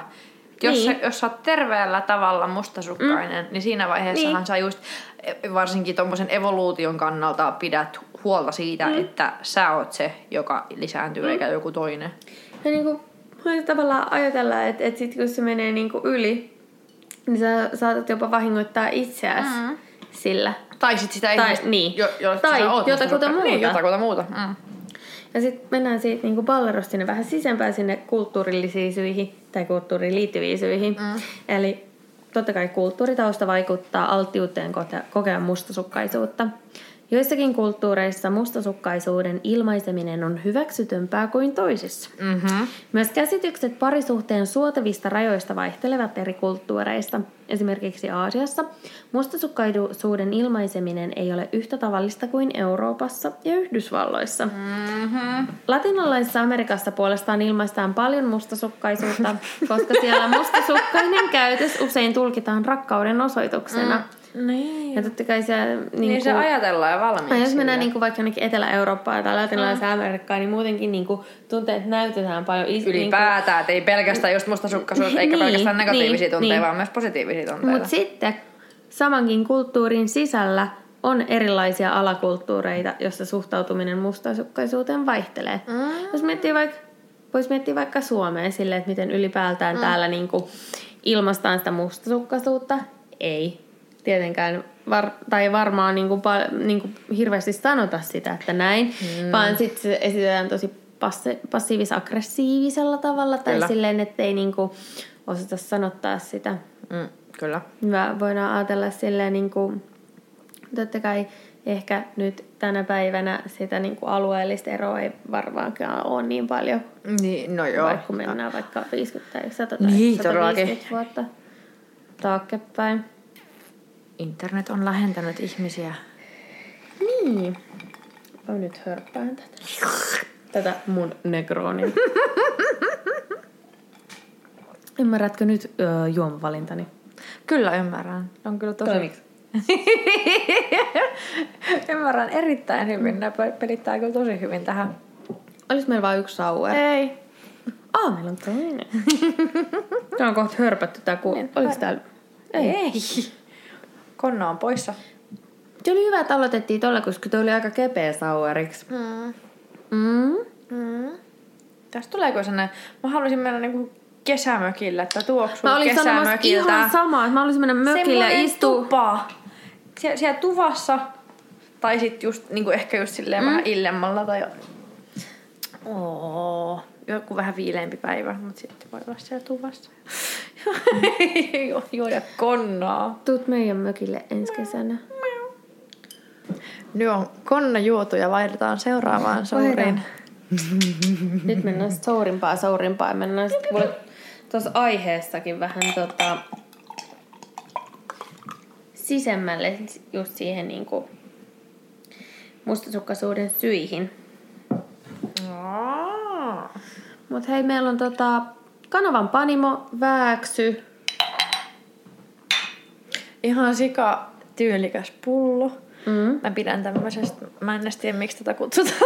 [0.63, 0.89] Jos, Niin.
[0.89, 0.99] niin.
[1.03, 3.51] jos sä oot terveellä tavalla mustasukkainen, mm.
[3.51, 4.37] niin siinä vaiheessahan Niin.
[4.37, 4.45] niin.
[4.47, 4.79] sä just
[5.23, 8.99] e- varsinkin tuommoisen evoluution kannalta pidät huolta siitä, mm.
[8.99, 11.29] että sä oot se, joka lisääntyy, mm.
[11.29, 12.09] eikä joku toinen.
[12.65, 13.01] Ja niinku,
[13.45, 16.57] voi tavallaan ajatella, että, että sit kun se menee niinku yli,
[17.27, 19.77] niin sä saatat jopa vahingoittaa itseäsi mm.
[20.11, 20.53] Sillä.
[20.79, 21.97] Tai sit sitä Tai- ihmistä, niin.
[21.97, 23.43] jo, jo, Tai jotakuta mustasukkainen.
[23.43, 23.67] Niin, muuta.
[23.67, 24.25] jotakuta muuta.
[24.29, 24.55] Mm.
[25.33, 30.59] Ja sitten mennään siitä niinku ballerosta sinne vähän sisempään sinne kulttuurillisiin syihin tai kulttuuriin liittyviin
[30.59, 30.95] syihin.
[30.99, 31.21] Mm.
[31.47, 31.85] Eli
[32.33, 34.71] totta kai kulttuuritausta vaikuttaa alttiuteen
[35.11, 36.47] kokea mustasukkaisuutta.
[37.11, 42.09] Joissakin kulttuureissa mustasukkaisuuden ilmaiseminen on hyväksytympää kuin toisissa.
[42.19, 42.67] Mm-hmm.
[42.93, 47.21] Myös käsitykset parisuhteen suotavista rajoista vaihtelevat eri kulttuureista.
[47.47, 48.65] Esimerkiksi Aasiassa
[49.11, 54.45] mustasukkaisuuden ilmaiseminen ei ole yhtä tavallista kuin Euroopassa ja Yhdysvalloissa.
[54.45, 55.47] Mm-hmm.
[55.67, 59.35] Latinalaisessa Amerikassa puolestaan ilmaistaan paljon mustasukkaisuutta,
[59.67, 63.97] koska siellä mustasukkainen käytös usein tulkitaan rakkauden osoituksena.
[63.97, 64.18] Mm.
[64.33, 64.95] Niin.
[64.95, 65.65] Ja totta kai se...
[65.65, 67.33] Niin, Niin, niin se ajatellaan jo valmiiksi.
[67.33, 69.93] ja jos mennään niin kuin vaikka jonnekin Etelä-Eurooppaan tai Latinalaiseen mm.
[69.99, 72.67] Amerikkaan, niin muutenkin niin kuin tunteet näytetään paljon.
[72.67, 76.61] is- Ylipäätään, että ei pelkästään just mustasukkaisuutta, eikä Niin, pelkästään negatiivisia niin, tunteita, niin.
[76.61, 77.71] vaan myös positiivisia tunteita.
[77.71, 78.35] Mutta sitten
[78.89, 80.67] samankin kulttuurin sisällä
[81.03, 85.61] on erilaisia alakulttuureita, joissa suhtautuminen mustasukkaisuuteen vaihtelee.
[85.67, 85.89] Mm.
[86.13, 86.77] Jos miettii vaikka,
[87.33, 89.81] voisi miettiä vaikka Suomeen silleen, että miten ylipäätään mm.
[89.81, 90.49] täällä niinku
[91.03, 92.77] ilmaistaan sitä mustasukkaisuutta.
[93.19, 93.68] Ei
[94.13, 99.31] tietenkään, var, tai varmaan niinku, pal- niinku hirveästi sanota sitä, että näin, mm.
[99.31, 100.67] vaan sitten se esitetään tosi
[100.99, 103.67] passi- passiivis-aggressiivisella tavalla, tai Kyllä.
[103.67, 104.75] silleen, ettei niinku
[105.27, 106.51] osata sanottaa sitä.
[106.89, 107.61] Mm, kyllä.
[107.81, 109.83] Hyvä, voidaan ajatella silleen niin kuin,
[110.75, 111.27] totta kai
[111.65, 116.81] ehkä nyt tänä päivänä sitä niin kuin alueellista eroa ei varmaankaan ole niin paljon,
[117.21, 117.85] Niin, no Joo.
[117.87, 120.79] vaikka mennään vaikka 50 tai 100 tai Niin, 150 todellakin.
[120.91, 121.23] vuotta
[122.21, 123.05] taaksepäin.
[124.19, 125.95] Internet on lähentänyt ihmisiä.
[126.99, 127.57] Niin.
[128.47, 129.47] Mä nyt hörppään tätä.
[130.51, 131.87] Tätä mun negronia.
[134.99, 136.87] Ymmärrätkö nyt öö, juomavalintani?
[137.47, 138.29] Kyllä ymmärrän.
[138.45, 138.91] On kyllä tosi...
[138.91, 139.21] Toimiks?
[141.89, 143.19] ymmärrän erittäin hyvin.
[143.19, 144.97] Nämä pe- pelittää kyllä tosi hyvin tähän.
[145.69, 146.75] Olis meillä vain yksi sauer?
[146.75, 147.11] Ei.
[147.93, 148.85] Aa, meillä on toinen.
[150.17, 151.35] Tää on kohta hörpätty tää ku...
[151.55, 152.01] Oliko täällä?
[152.53, 152.69] Ei.
[152.69, 152.91] Ei.
[154.21, 154.93] Konna on poissa.
[155.83, 158.85] Se oli hyvä, että aloitettiin tolla, koska toi oli aika kepeä saueriksi.
[158.89, 159.33] Mm.
[159.89, 160.35] Mm.
[160.69, 161.09] Mm.
[161.91, 163.91] Tästä tuleeko sellainen, mä haluaisin mennä niinku
[164.23, 168.81] kesämökille, että tuoksuu Mä olin sanomassa ihan samaa, että mä haluaisin mennä mökille ja istua.
[168.81, 169.27] tupa.
[169.99, 170.99] Sie- siellä tuvassa.
[171.79, 173.49] Tai sit just, niinku ehkä just silleen mm.
[173.49, 174.45] vähän illemmalla tai...
[175.85, 179.89] Oo, joku vähän viileämpi päivä, mutta sitten voi olla siellä tuvassa.
[181.69, 183.19] Ju- Juoda konnaa.
[183.25, 184.97] Tuut meidän mökille ensi kesänä.
[186.93, 190.01] Nyt on konna juotu ja vaihdetaan seuraavaan souriin.
[191.43, 193.13] Nyt mennään sourimpaa sourimpaa.
[193.13, 193.89] Mennään sit voi
[194.51, 196.37] tuossa aiheessakin vähän tota,
[198.93, 199.77] sisemmälle
[200.13, 201.09] just siihen niinku
[202.65, 204.09] mustasukkaisuuden syihin.
[205.51, 206.73] Aa.
[207.39, 208.41] Mut hei, meillä on tota
[208.89, 210.83] kanavan panimo, vääksy.
[213.43, 215.71] Ihan sika tyylikäs pullo.
[216.05, 216.39] Mm.
[216.43, 218.97] Mä pidän tämmöisestä, mä en edes tiedä miksi tätä kutsutaan.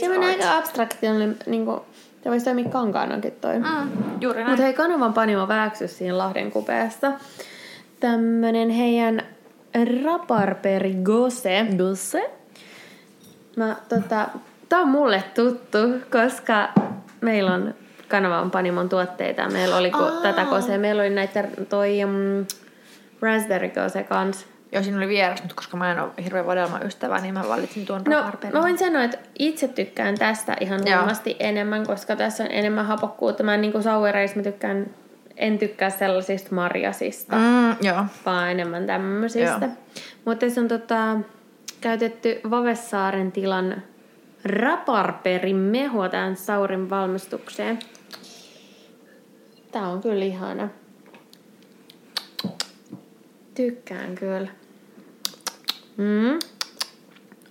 [0.00, 0.24] Se art.
[0.24, 1.84] aika abstraktiolle, niinku,
[2.22, 3.58] se voisi toimia kankaanakin toi.
[3.58, 4.50] Mm, juuri näin.
[4.50, 7.12] Mutta hei, kanavan panimo vääksy siinä Lahden kupeessa.
[8.00, 9.22] Tämmönen heidän
[10.04, 11.66] raparperi gose.
[11.76, 12.30] Gusse?
[13.56, 14.28] Mä, tota,
[14.68, 15.78] tää on mulle tuttu,
[16.12, 16.68] koska
[17.20, 17.74] meillä on
[18.08, 19.48] kanavan panimon tuotteita.
[19.50, 22.46] Meillä oli kun tätä kosea, meillä oli näitä toi um,
[23.20, 24.46] raspberry gose kans.
[24.72, 27.86] Joo, siinä oli vieras, mutta koska mä en ole hirveän vadelma ystävä, niin mä valitsin
[27.86, 32.50] tuon No, mä voin sanoa, että itse tykkään tästä ihan huomasti enemmän, koska tässä on
[32.52, 33.42] enemmän hapokkuutta.
[33.42, 34.86] Mä niin sauereissa mä tykkään,
[35.36, 38.04] en tykkää sellaisista marjasista, Mm, joo.
[38.26, 39.58] vaan enemmän tämmöisistä.
[39.66, 39.70] Joo.
[40.24, 41.16] Mutta tässä on tota,
[41.80, 43.82] käytetty Vavessaaren tilan
[44.46, 47.78] raparperin mehua tähän saurin valmistukseen.
[49.72, 50.68] Tää on kyllä ihana.
[53.54, 54.48] Tykkään kyllä.
[55.96, 56.38] Mm.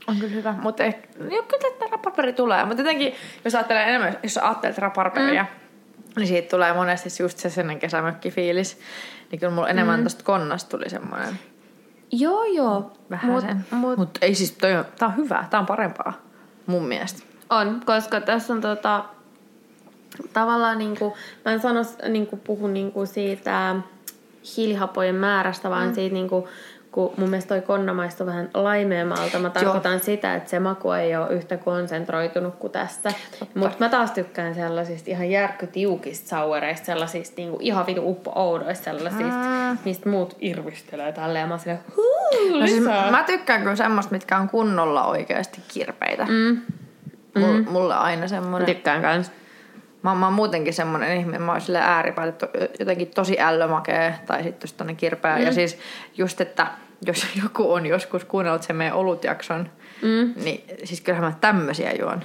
[0.07, 2.65] On kyllä hyvä, mutta ehkä, joo, kyllä että raparperi tulee.
[2.65, 3.13] Mutta jotenkin,
[3.45, 6.19] jos ajattelee enemmän, jos ajattelet raparperia, mm.
[6.19, 8.79] niin siitä tulee monesti just se sellainen kesämökkifiilis.
[9.31, 10.03] Niin kyllä mulla enemmän mm.
[10.03, 11.39] tosta konnasta tuli semmoinen
[12.11, 12.91] Joo, joo.
[13.09, 13.65] vähän Mut- sen.
[13.71, 16.24] mut- Mutta ei siis, toi on, tää on hyvä, tää on parempaa
[16.67, 17.23] mun mielestä.
[17.49, 19.03] On, koska tässä on tota,
[20.33, 23.75] tavallaan niinku, mä en sano, niinku, puhu niinku siitä
[24.57, 25.93] hiilihapojen määrästä, vaan mm.
[25.95, 26.47] siitä niinku,
[26.91, 29.39] kun mun mielestä toi konna maistuu vähän laimeemalta.
[29.39, 33.13] Mä tarkoitan sitä, että se maku ei ole yhtä konsentroitunut kuin tästä.
[33.53, 39.45] Mutta mä taas tykkään sellaisista ihan järkkytiukista sauereista, sellaisista niinku ihan vitu uppo oudoista sellaisista,
[39.71, 39.77] Mm.
[39.85, 41.47] mistä muut irvistelee tälleen.
[41.47, 42.14] Mä oon silleen, huu,
[42.59, 46.25] No siis mä tykkään kyllä semmoista, mitkä on kunnolla oikeasti kirpeitä.
[46.29, 46.61] Mm.
[47.37, 48.65] Mulle, mulle aina Mä semmoinen.
[48.75, 49.31] tykkään kans.
[50.01, 52.47] Mä, mä oon muutenkin semmoinen ihminen, mä oon sille ääripäin, että
[52.79, 55.35] jotenkin tosi ällömakee tai sitten just kirpeä.
[55.37, 55.43] Mm.
[55.43, 55.77] Ja siis
[56.17, 56.67] just, että
[57.05, 59.69] jos joku on joskus kuunnellut sen meidän olutjakson,
[60.01, 60.33] Mm.
[60.43, 62.23] niin siis kyllähän mä tämmösiä juon.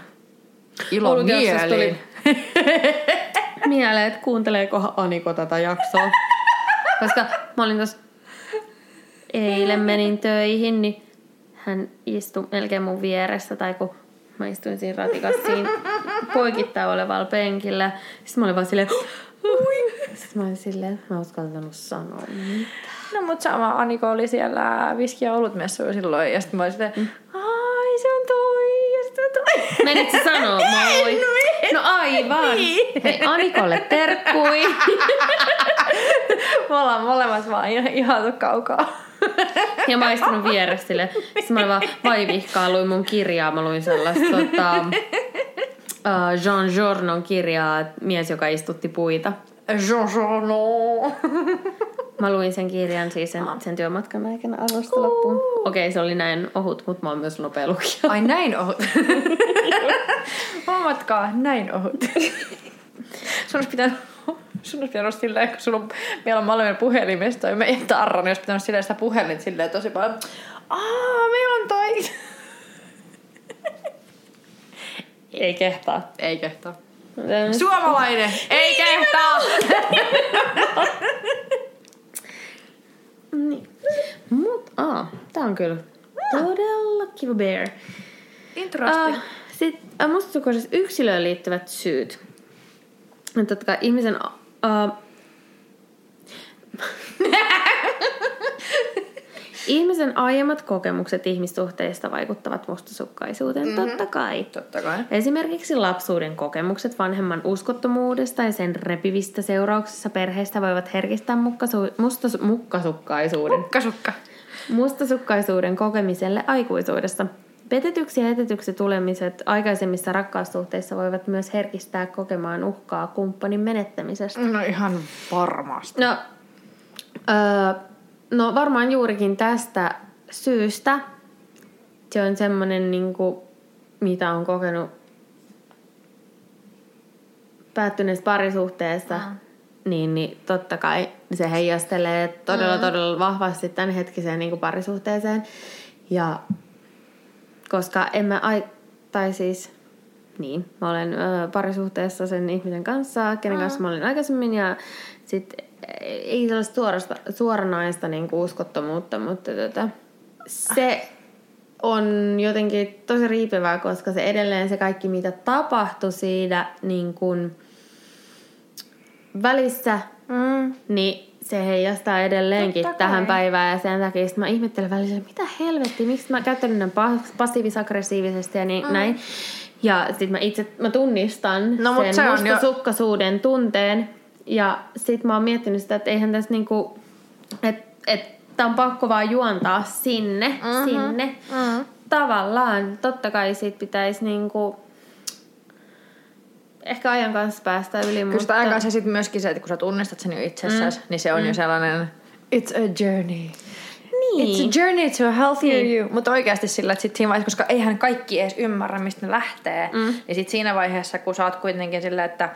[0.90, 1.98] Ilo mieliin.
[3.66, 6.10] mieleen, että kuunteleekohan Aniko tätä jaksoa.
[7.00, 7.24] Koska
[7.56, 7.98] mä olin tuossa
[9.32, 11.02] eilen menin töihin, niin
[11.54, 13.90] hän istui melkein mun vieressä, tai kun
[14.38, 15.70] mä istuin siinä ratikassa siinä
[16.32, 17.90] poikittain olevalla penkillä.
[18.24, 18.88] Sitten mä olin vaan silleen,
[19.44, 19.92] Ui.
[20.14, 22.66] Sitten mä olin silleen, mä en uskaltanut sanoa mitään.
[23.14, 26.32] No mut sama Aniko oli siellä viski- ja olutmessuilla silloin.
[26.32, 26.92] Ja sitten mä olin silleen,
[27.34, 29.84] ai se on toi ja sitten on toi.
[29.84, 31.20] Menit sä sanoa moi?
[31.74, 32.56] No aivan.
[33.04, 34.60] Hei Anikolle terkkui.
[36.68, 38.92] Me ollaan molemmat vaan ihan kaukaa.
[39.88, 41.09] Ja mä istunut vieressä sille.
[41.14, 43.50] Sitten mä vaan vaivihkaa luin mun kirjaa.
[43.50, 49.33] Mä luin sellaista tota, uh, Jean Journon kirjaa, Mies, joka istutti puita.
[49.68, 51.12] Jean no.
[52.20, 55.40] Mä luin sen kirjan siis sen, sen työmatkan aikana alusta loppuun.
[55.64, 57.92] Okei, se oli näin ohut, mutta mä oon myös nopea lukija.
[58.09, 58.76] Ai näin ohut.
[60.66, 62.04] Huomatkaa, näin ohut.
[63.46, 63.94] Sun olisi pitänyt,
[64.62, 65.88] sun olisi pitänyt silleen, kun sulla on,
[66.24, 69.90] meillä on molemmat puhelimesta toi meidän tarra, niin olisi pitänyt silleen sitä puhelin silleen tosi
[69.90, 70.18] paljon.
[70.70, 71.96] Aa, meillä on toi.
[75.32, 76.12] Ei kehtaa.
[76.18, 76.78] Ei kehtaa.
[77.58, 79.40] Suomalainen, ei kehtaa.
[83.32, 83.68] Niin.
[84.30, 85.76] Mut, aa, tää on kyllä
[86.30, 87.68] todella kiva bear.
[88.56, 89.10] Introsti.
[89.10, 89.16] Uh,
[89.58, 92.18] Sitten uh, mustaisukoisessa yksilöön liittyvät syyt.
[93.48, 94.18] Totta kai ihmisen...
[94.66, 94.92] Uh,
[99.66, 103.88] Ihmisen aiemmat kokemukset ihmissuhteista vaikuttavat mustasukkaisuuteen, mm-hmm.
[103.88, 104.44] totta kai.
[104.44, 104.98] Totta kai.
[105.10, 113.64] Esimerkiksi lapsuuden kokemukset vanhemman uskottomuudesta ja sen repivistä seurauksissa perheestä voivat herkistää mukkasu- mustas- mukkasukkaisuuden.
[113.64, 114.12] Kasukka.
[114.68, 117.26] mustasukkaisuuden kokemiselle aikuisuudessa.
[117.70, 124.40] Petetyksi ja etetyksi tulemiset aikaisemmissa rakkaussuhteissa voivat myös herkistää kokemaan uhkaa kumppanin menettämisestä.
[124.40, 124.98] No ihan
[125.33, 126.00] varmasti.
[126.00, 126.16] No,
[127.30, 127.74] öö,
[128.30, 129.94] no varmaan juurikin tästä
[130.30, 131.00] syystä
[132.12, 133.37] se on semmoinen, niin kuin,
[134.00, 134.90] mitä on kokenut
[137.74, 139.37] päättyneessä parisuhteessa, Mm.
[139.90, 142.80] niin, niin totta kai se heijastelee todella, Mm.
[142.80, 145.42] todella vahvasti tämän hetkiseen niin kuin parisuhteeseen.
[146.11, 146.40] Ja
[147.70, 148.64] koska en mä, ai,
[149.12, 149.70] tai siis,
[150.38, 153.62] niin, mä olen ö, parisuhteessa sen ihmisen kanssa, kenen Mm.
[153.62, 154.76] kanssa mä olin aikaisemmin, ja
[155.24, 155.54] sit
[156.09, 159.88] ei sellaista suorasta, suoranaista niin kuin uskottomuutta, mutta tota,
[160.46, 161.09] se
[161.83, 162.04] on
[162.40, 167.56] jotenkin tosi riipivää, koska se edelleen se kaikki, mitä tapahtui siinä niin kuin
[169.42, 170.74] välissä, Mm.
[170.88, 173.37] niin se heijastaa edelleenkin Totta tähän kai.
[173.37, 177.33] päivään ja sen takia sit mä ihmettelen välillä, mitä helvettiä, miksi mä käyttänyt näin pas-
[177.37, 178.92] passiivis-aggressiivisesti ja niin, mm.
[178.92, 179.18] näin.
[179.83, 184.11] Ja sit mä itse mä tunnistan No, sen se on jo- mustasukkaisuuden tunteen
[184.46, 186.98] ja sit mä oon miettinyt sitä, että eihän tässä niinku,
[187.62, 188.20] että et,
[188.57, 190.85] tää on pakko vaan juontaa sinne, mm-hmm.
[190.85, 191.35] sinne.
[191.50, 191.85] Mm.
[192.09, 194.76] Tavallaan, totta kai siitä pitäisi niinku,
[196.84, 199.76] ehkä ajan kanssa päästä yli, Kyllä sitä aikaa se sitten myöskin se, että kun sä
[199.76, 201.04] tunnistat sen jo itsessäsi, mm.
[201.08, 201.46] niin se on mm.
[201.46, 202.10] jo sellainen
[202.56, 203.50] it's a journey.
[204.20, 204.56] Niin.
[204.56, 206.08] It's a journey to a healthier you.
[206.12, 209.90] Mutta oikeasti sillä, että sit siinä vaiheessa, koska eihän kaikki edes ymmärrä, mistä ne lähtee,
[209.92, 210.14] mm.
[210.26, 212.48] niin sit siinä vaiheessa, kun sä oot kuitenkin sillä, että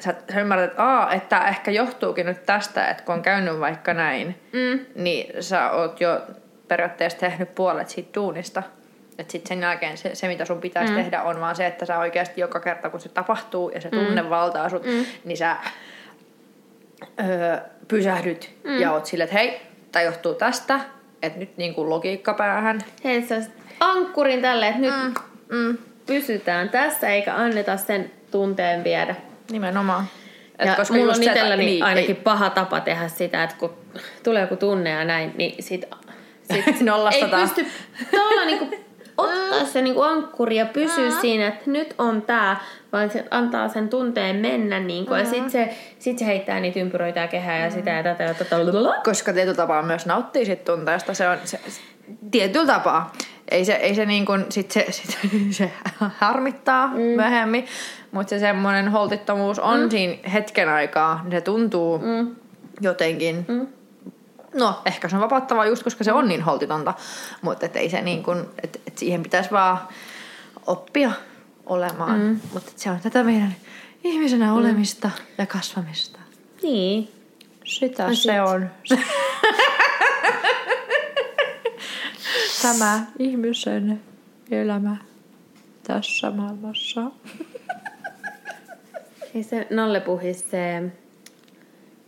[0.00, 3.94] sä, sä ymmärrät, että, Aa, että ehkä johtuukin nyt tästä, että kun on käynyt vaikka
[3.94, 4.80] näin, mm.
[4.94, 6.20] niin sä oot jo
[6.68, 8.62] periaatteessa tehnyt puolet siitä duunista.
[9.22, 10.96] Että sitten sen jälkeen se, se, mitä sun pitäisi mm.
[10.98, 14.22] tehdä, on vaan se, että sä oikeasti joka kerta, kun se tapahtuu ja se tunne
[14.22, 14.30] mm.
[14.30, 15.04] valtaa sut, mm.
[15.24, 15.56] niin sä
[17.20, 17.56] öö,
[17.88, 18.80] pysähdyt mm.
[18.80, 19.60] ja oot silleen, että hei,
[19.92, 20.80] tämä johtuu tästä,
[21.22, 22.80] että nyt niin kuin logiikka päähän.
[23.04, 23.36] Hei, sä
[23.80, 24.94] ankkurin tälle, että nyt
[25.48, 25.56] Mm.
[25.56, 25.78] Mm.
[26.06, 29.14] pysytään tässä eikä anneta sen tunteen viedä.
[29.50, 30.04] Nimenomaan.
[30.58, 33.56] Et Ja koska mulla on se, itselläni niin, ainakin ei- paha tapa tehdä sitä, että
[33.58, 33.74] kun
[34.22, 35.84] tulee joku tunne ja näin, niin sit,
[36.52, 36.66] sit
[37.12, 37.66] ei pysty
[38.10, 38.76] tuolla niinku
[39.16, 42.60] ottaa se niinku ankkuri ja pysyä siinä, että nyt on tää,
[42.92, 47.20] vaan se antaa sen tunteen mennä niinku, ja sit se, sit se heittää niitä ympyröitä
[47.20, 48.56] ja kehää ja sitä ja tätä ja tätä.
[49.04, 51.14] koska tietyllä tapaa myös nauttii sit tunteesta.
[51.14, 51.80] Se on se, se,
[52.30, 53.12] tietyllä tapaa.
[53.50, 55.18] Ei se, ei se niin kuin, sit se, sit,
[55.50, 57.00] se harmittaa mm.
[57.00, 57.66] myöhemmin,
[58.12, 59.90] mutta se semmoinen holtittomuus on mm.
[59.90, 61.20] siinä hetken aikaa.
[61.22, 62.36] niin Se tuntuu mm.
[62.80, 63.66] jotenkin, mm.
[64.54, 66.94] No ehkä se on vapauttavaa just, koska se on niin holtitonta,
[67.42, 69.78] mutta et ei se niin kuin, et, et siihen pitäisi vaan
[70.66, 71.12] oppia
[71.66, 72.20] olemaan.
[72.20, 72.40] Mm.
[72.52, 73.54] Mutta se on tätä meidän
[74.04, 76.18] ihmisenä olemista ja kasvamista.
[76.62, 77.08] Niin.
[77.64, 78.30] Sitä No se sit.
[78.46, 78.70] on.
[82.62, 84.02] Tämä ihmisen
[84.50, 84.96] elämä
[85.82, 87.00] tässä maailmassa.
[89.34, 90.82] Ei se Nalle puhis se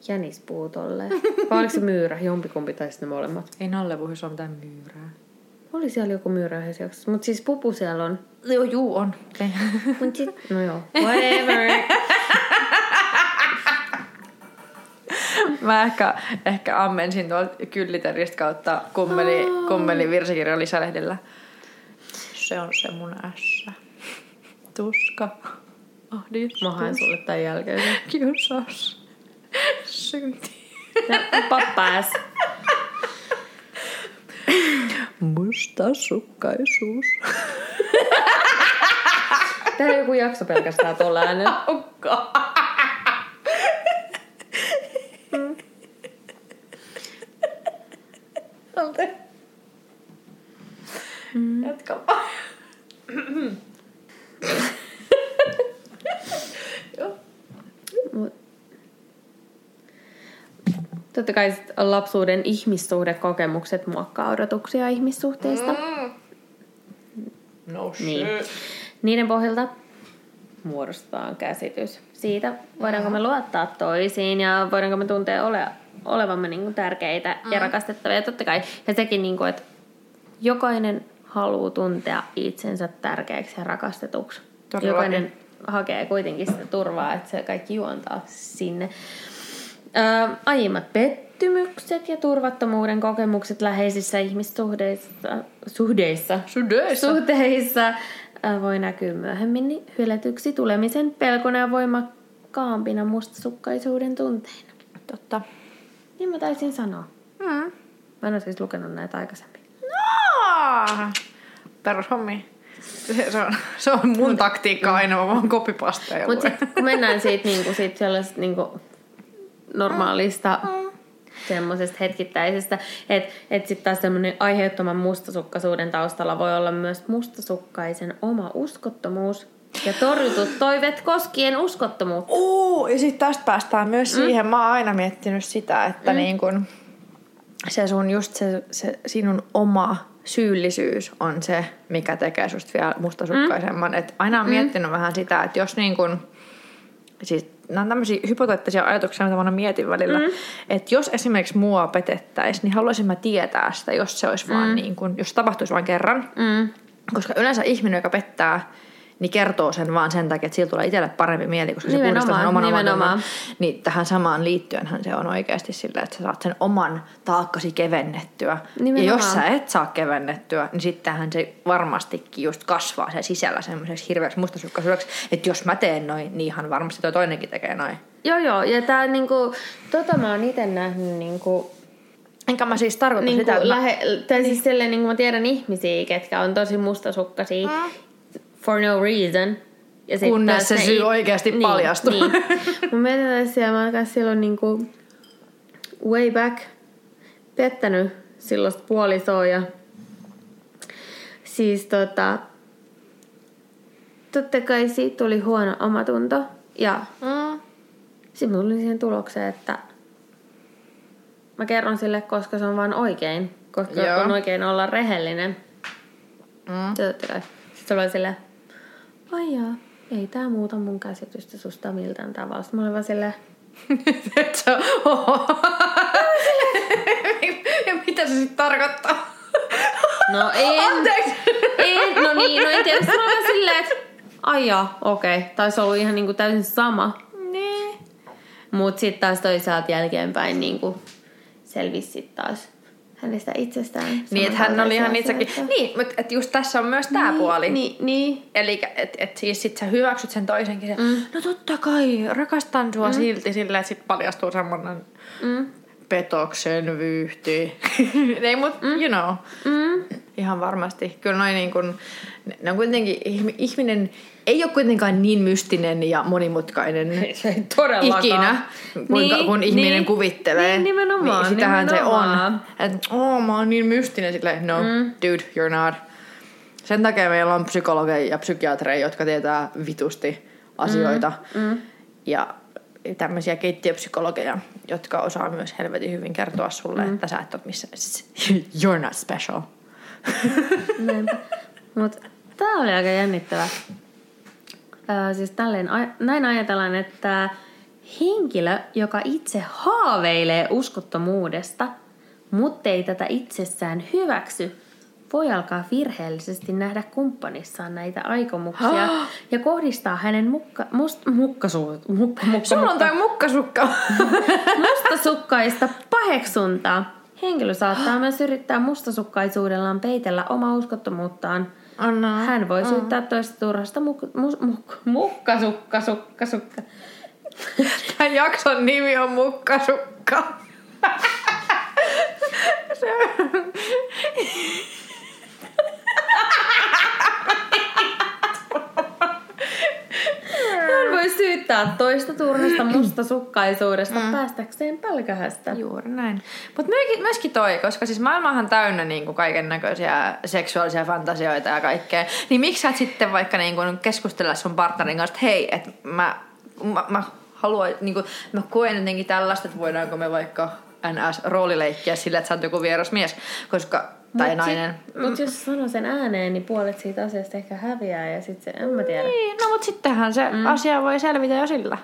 [0.09, 1.05] jänispuu tolle.
[1.51, 2.21] Vai oliko se myyrä?
[2.21, 3.57] Jompikumpi tai sitten ne molemmat.
[3.61, 5.11] Ei Nalle puhu, se on mitään myyrää.
[5.73, 7.11] Oli siellä joku myyrä yhdessä jaksossa.
[7.11, 8.19] Mutta siis pupu siellä on.
[8.45, 9.15] Joo, juu on.
[10.01, 11.71] Mut sit, no joo, whatever.
[15.61, 16.15] Mä ehkä,
[16.45, 21.17] ehkä ammensin tuolta kylliteristä kautta kummeli, kummeli virsikirjan lisälehdellä.
[22.35, 23.73] Se on se mun ässä.
[24.77, 25.37] Tuska.
[26.11, 26.63] Ahdistus.
[26.63, 27.83] Mä haen sulle tämän jälkeen.
[28.09, 29.04] Kiusaus.
[29.85, 30.51] Synti.
[31.09, 32.07] Ja pappas.
[35.21, 37.07] Mustasukkaisuus.
[39.79, 41.65] Tää on joku jakso pelkästään tuolla äänellä.
[41.67, 42.09] Onko?
[48.77, 49.17] Anteeksi.
[51.67, 52.31] Jatka vaan.
[56.99, 57.19] Joo.
[58.13, 58.35] Mut-
[61.15, 65.73] Totta kai lapsuuden ihmissuhdekokemukset muokkaa odotuksia ihmissuhteista.
[65.73, 66.11] Mm.
[67.73, 68.07] No shit.
[68.07, 68.27] Niin.
[69.03, 69.69] Niiden pohjalta
[70.65, 75.67] muodostetaan käsitys siitä, voidaanko me luottaa toisiin ja voidaanko me tuntea ole,
[76.05, 77.53] olevamme niin kuin tärkeitä mm.
[77.53, 78.23] ja rakastettavia.
[78.23, 78.63] Totta kai.
[78.87, 79.63] Ja sekin, niin kuin, että
[80.41, 84.41] jokainen haluaa tuntea itsensä tärkeäksi ja rakastetuksi.
[84.71, 84.89] Todellakin.
[84.89, 85.33] Jokainen
[85.67, 88.89] hakee kuitenkin sitä turvaa, että se kaikki juontaa sinne.
[89.97, 95.11] Ö, aiemmat pettymykset ja turvattomuuden kokemukset läheisissä ihmissuhdeissa
[95.67, 97.15] suhdeissa, Sudeissa.
[97.15, 104.73] suhteissa ö, voi näkyä myöhemmin hylätyksi tulemisen pelkona ja voimakkaampina mustasukkaisuuden tunteina.
[105.07, 105.41] Totta.
[106.19, 107.05] Niin mä taisin sanoa.
[107.39, 107.73] Mm.
[108.23, 109.61] Mä en ole siis lukenut näitä aikaisemmin.
[110.47, 111.13] Ah!
[111.83, 112.49] Perushommi.
[112.81, 117.49] Se, se, on, se on mun taktiikka aina, mä vaan kopipasteja Mutta kun mennään siitä,
[117.49, 118.81] niinku, siitä sellaisesta niinku,
[119.75, 120.59] normaalista
[121.49, 128.51] semmoisesta hetkittäisestä, että et sitten taas semmoinen aiheuttoman mustasukkaisuuden taustalla voi olla myös mustasukkaisen oma
[128.55, 129.49] uskottomuus
[129.87, 132.33] ja torjutut toiveet koskien uskottomuutta.
[132.37, 134.17] Oo, ja sitten tästä päästään myös mm.
[134.17, 136.17] siihen, mä oon aina miettinyt sitä, että mm.
[136.17, 136.67] niin kun
[137.69, 143.91] se sun just se, se sinun oma syyllisyys on se, mikä tekee susta vielä mustasukkaisemman.
[143.91, 143.99] Mm.
[143.99, 146.29] Et aina on miettinyt vähän sitä, että jos niin kun,
[147.25, 150.25] siis nämä on tämmöisiä hypoteettisia ajatuksia, mitä mä mietin välillä, mm.
[150.69, 154.55] että jos esimerkiksi mua petettäisiin, niin haluaisin mä tietää sitä, jos se olisi mm.
[154.55, 156.31] vaan niin kun, jos tapahtuisi vain kerran.
[156.37, 156.69] Mm.
[157.15, 158.73] Koska yleensä ihminen, joka pettää,
[159.21, 162.27] niin kertoo sen vaan sen takia, että sillä tulee itselle parempi mieli, koska se Nimenomaan,
[162.27, 163.13] puhdistaa sen oman nimenomaan.
[163.13, 163.23] oman
[163.59, 168.59] Niin tähän samaan liittyenhän se on oikeasti sillä, että sä saat sen oman taakkasi kevennettyä.
[168.81, 169.07] Nimenomaan.
[169.07, 174.09] Ja jos sä et saa kevennettyä, niin sittenhän se varmastikin just kasvaa se sisällä semmoiseksi
[174.09, 177.99] hirveäksi mustasukkaisuudeksi, että jos mä teen noin, niin ihan varmasti toi toinenkin tekee noin.
[178.25, 178.63] Joo, joo.
[178.63, 179.55] Ja tää niinku,
[179.91, 181.71] tota mä oon itse nähnyt niinku,
[182.49, 183.99] Enkä mä siis tarkoita niinku sitä, että mä, lähe,
[184.29, 187.91] tai siis silleen, niinku mä tiedän ihmisiä, ketkä on tosi mustasukkaisia Mm.
[188.65, 189.57] For no reason.
[190.09, 192.11] Ja sit Kunnes se syy i- oikeasti paljastuu.
[192.13, 192.33] Niin.
[192.93, 194.87] Mun mietitään siellä, mä oon silloin niinku
[196.09, 196.59] way back
[197.57, 199.63] pettänyt silloista puolisoa ja
[201.45, 202.39] siis tota
[204.33, 206.43] totta kai siitä tuli huono omatunto
[206.79, 207.61] ja mm,
[208.33, 209.79] sitten mä tulin siihen tulokseen, että
[211.59, 213.55] mä kerron sille, koska se on vaan oikein.
[213.73, 214.21] Koska Joo.
[214.21, 215.57] on oikein olla rehellinen.
[216.69, 216.95] mm.
[216.97, 217.41] Totta kai.
[217.75, 218.37] Sitten oli silleen,
[219.35, 219.75] ai jaa,
[220.11, 222.63] ei tää muuta mun käsitystä susta miltään tavalla.
[222.63, 223.35] Sitten mä olin vaan silleen,
[225.05, 225.47] oho.
[227.87, 229.35] ja mitä se sitten tarkoittaa?
[230.33, 231.31] no en, Anteeksi!
[231.79, 232.99] en, no niin, no en tiedä.
[232.99, 233.95] Sitten mä olin vaan silleen, että
[234.43, 235.39] ai jaa, okei.
[235.39, 235.51] Okay.
[235.57, 237.19] Taisi ollut ihan niinku täysin sama.
[237.51, 237.99] Niin.
[238.71, 240.99] Mut sitten taas toisaalta jälkeenpäin niinku
[241.65, 242.69] selvisi sit taas
[243.25, 244.25] hänestä itsestään.
[244.31, 245.49] Niin, että hän oli ihan itsekin.
[245.49, 245.75] asioita.
[245.77, 247.71] Niin, mutta et just tässä on myös tämä puoli.
[247.71, 248.43] Niin, niin.
[248.55, 250.89] Eli että et siis sit sä hyväksyt sen toisenkin.
[250.89, 251.23] Se, mm.
[251.35, 253.15] No totta kai, rakastan sua mm.
[253.15, 254.97] silti silleen, että sit paljastuu semmonen
[255.43, 255.67] Mm.
[256.09, 257.73] petoksen vyyhti.
[258.43, 258.89] Ei, mut mm.
[258.89, 259.35] you know.
[259.65, 260.05] Mm.
[260.37, 261.19] Ihan varmasti.
[261.21, 261.95] Kyllä noin niin kuin,
[262.63, 264.11] ne- on kuitenkin, ihmi- ihminen
[264.47, 268.25] ei ole kuitenkaan niin mystinen ja monimutkainen Se ei todellakaan.
[268.25, 268.63] ikinä,
[268.95, 270.05] kuinka, Niin, kun ihminen niin.
[270.05, 270.73] kuvittelee.
[270.79, 272.53] Niin, nimenomaan, Niin sitähän se nimenomaan.
[272.55, 272.61] on.
[272.79, 274.33] Että oh, mä oon niin mystinen.
[274.33, 275.11] Silleen, no, mm.
[275.23, 275.95] dude, you're not.
[276.85, 281.33] Sen takia meillä on psykologeja ja psykiatreja, jotka tietää vitusti asioita.
[281.55, 281.61] Mm.
[281.61, 281.79] Mm.
[282.27, 282.55] Ja
[283.19, 284.59] tämmöisiä keittiöpsykologeja,
[284.89, 287.15] jotka osaa myös helvetin hyvin kertoa sulle, mm.
[287.15, 287.93] että sä et ole missään.
[288.83, 289.61] You're not special.
[290.99, 291.37] Näinpä.
[291.95, 292.17] Mut
[292.57, 293.69] tää oli aika jännittävä.
[295.11, 297.51] Öö, siis tälleen, näin ajatellaan, että
[298.21, 301.89] henkilö, joka itse haaveilee uskottomuudesta,
[302.51, 304.77] mutta ei tätä itsessään hyväksy,
[305.33, 309.09] voi alkaa virheellisesti nähdä kumppanissaan näitä aikomuksia
[309.51, 313.89] ja kohdistaa hänen mukka, must, mukkasuut, mukka, mukka, Sulla on mukka, toi mukkasukka.
[314.85, 317.14] mustasukkaista paheksuntaa.
[317.43, 321.73] Henkilö saattaa myös yrittää mustasukkaisuudellaan peitellä omaa uskottomuuttaan.
[322.21, 322.29] No.
[322.47, 326.83] Hän voi syyttää toista turhasta muk- mus- muk- mukkasukka, sukka, sukka.
[328.19, 330.45] Tämän jakson nimi on Mukkasukka.
[333.01, 333.73] Se on-
[340.81, 344.33] Hän voi syyttää toista turhasta mustasukkaisuudesta mm.
[344.33, 345.73] päästäkseen pälkähästä.
[345.73, 346.43] Juuri näin.
[346.77, 352.25] Mutta myöskin, myöskin toi, koska siis maailmahan täynnä niinku kaiken näköisiä seksuaalisia fantasioita ja kaikkea.
[352.51, 356.37] Niin miksi sä et sitten vaikka niinku keskustella sun partnerin kanssa, että hei, että mä,
[356.85, 357.23] mä, mä
[357.55, 358.23] haluan, niinku,
[358.53, 360.69] mä koen jotenkin tällaista, että voidaanko me vaikka
[361.13, 363.37] NS-roolileikkiä sillä, että sä oot joku vieras mies,
[363.71, 364.95] koska, tai nainen.
[365.23, 368.89] Mutta jos sanoo sen ääneen, niin puolet siitä asiasta ehkä häviää ja sitten se, en
[368.89, 369.23] mä tiedä.
[369.23, 370.67] Niin, no mutta sittenhän se mm.
[370.67, 371.99] asia voi selvitä jo sillä.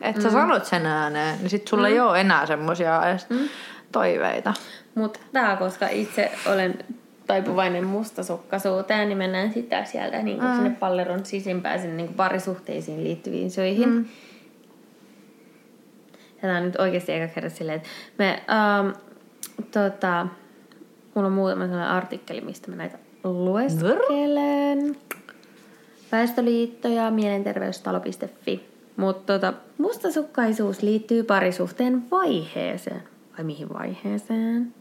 [0.00, 1.94] Että sä sanot sen ääneen, niin sit sulla mm.
[1.94, 3.48] ei ole enää semmosia edes mm.
[3.92, 4.54] toiveita.
[4.94, 6.78] Mutta tää, koska itse olen
[7.26, 10.54] taipuvainen mustasukkaisuuteen, niin mennään sitä sieltä niin mm.
[10.54, 13.88] sinne palleron sisimpään sinne niin parisuhteisiin liittyviin syihin.
[13.88, 14.04] Mm.
[16.46, 17.88] Tämä on nyt oikeasti eka kerta silleen, että
[18.18, 18.88] me, ähm,
[19.70, 20.26] tota,
[21.14, 24.96] mulla on muutama sellainen artikkeli, mistä mä näitä lueskelen.
[26.12, 28.66] Väestöliitto ja mielenterveystalo.fi.
[28.96, 33.02] Mutta tota, mustasukkaisuus liittyy parisuhteen vaiheeseen.
[33.38, 34.74] Vai mihin vaiheeseen?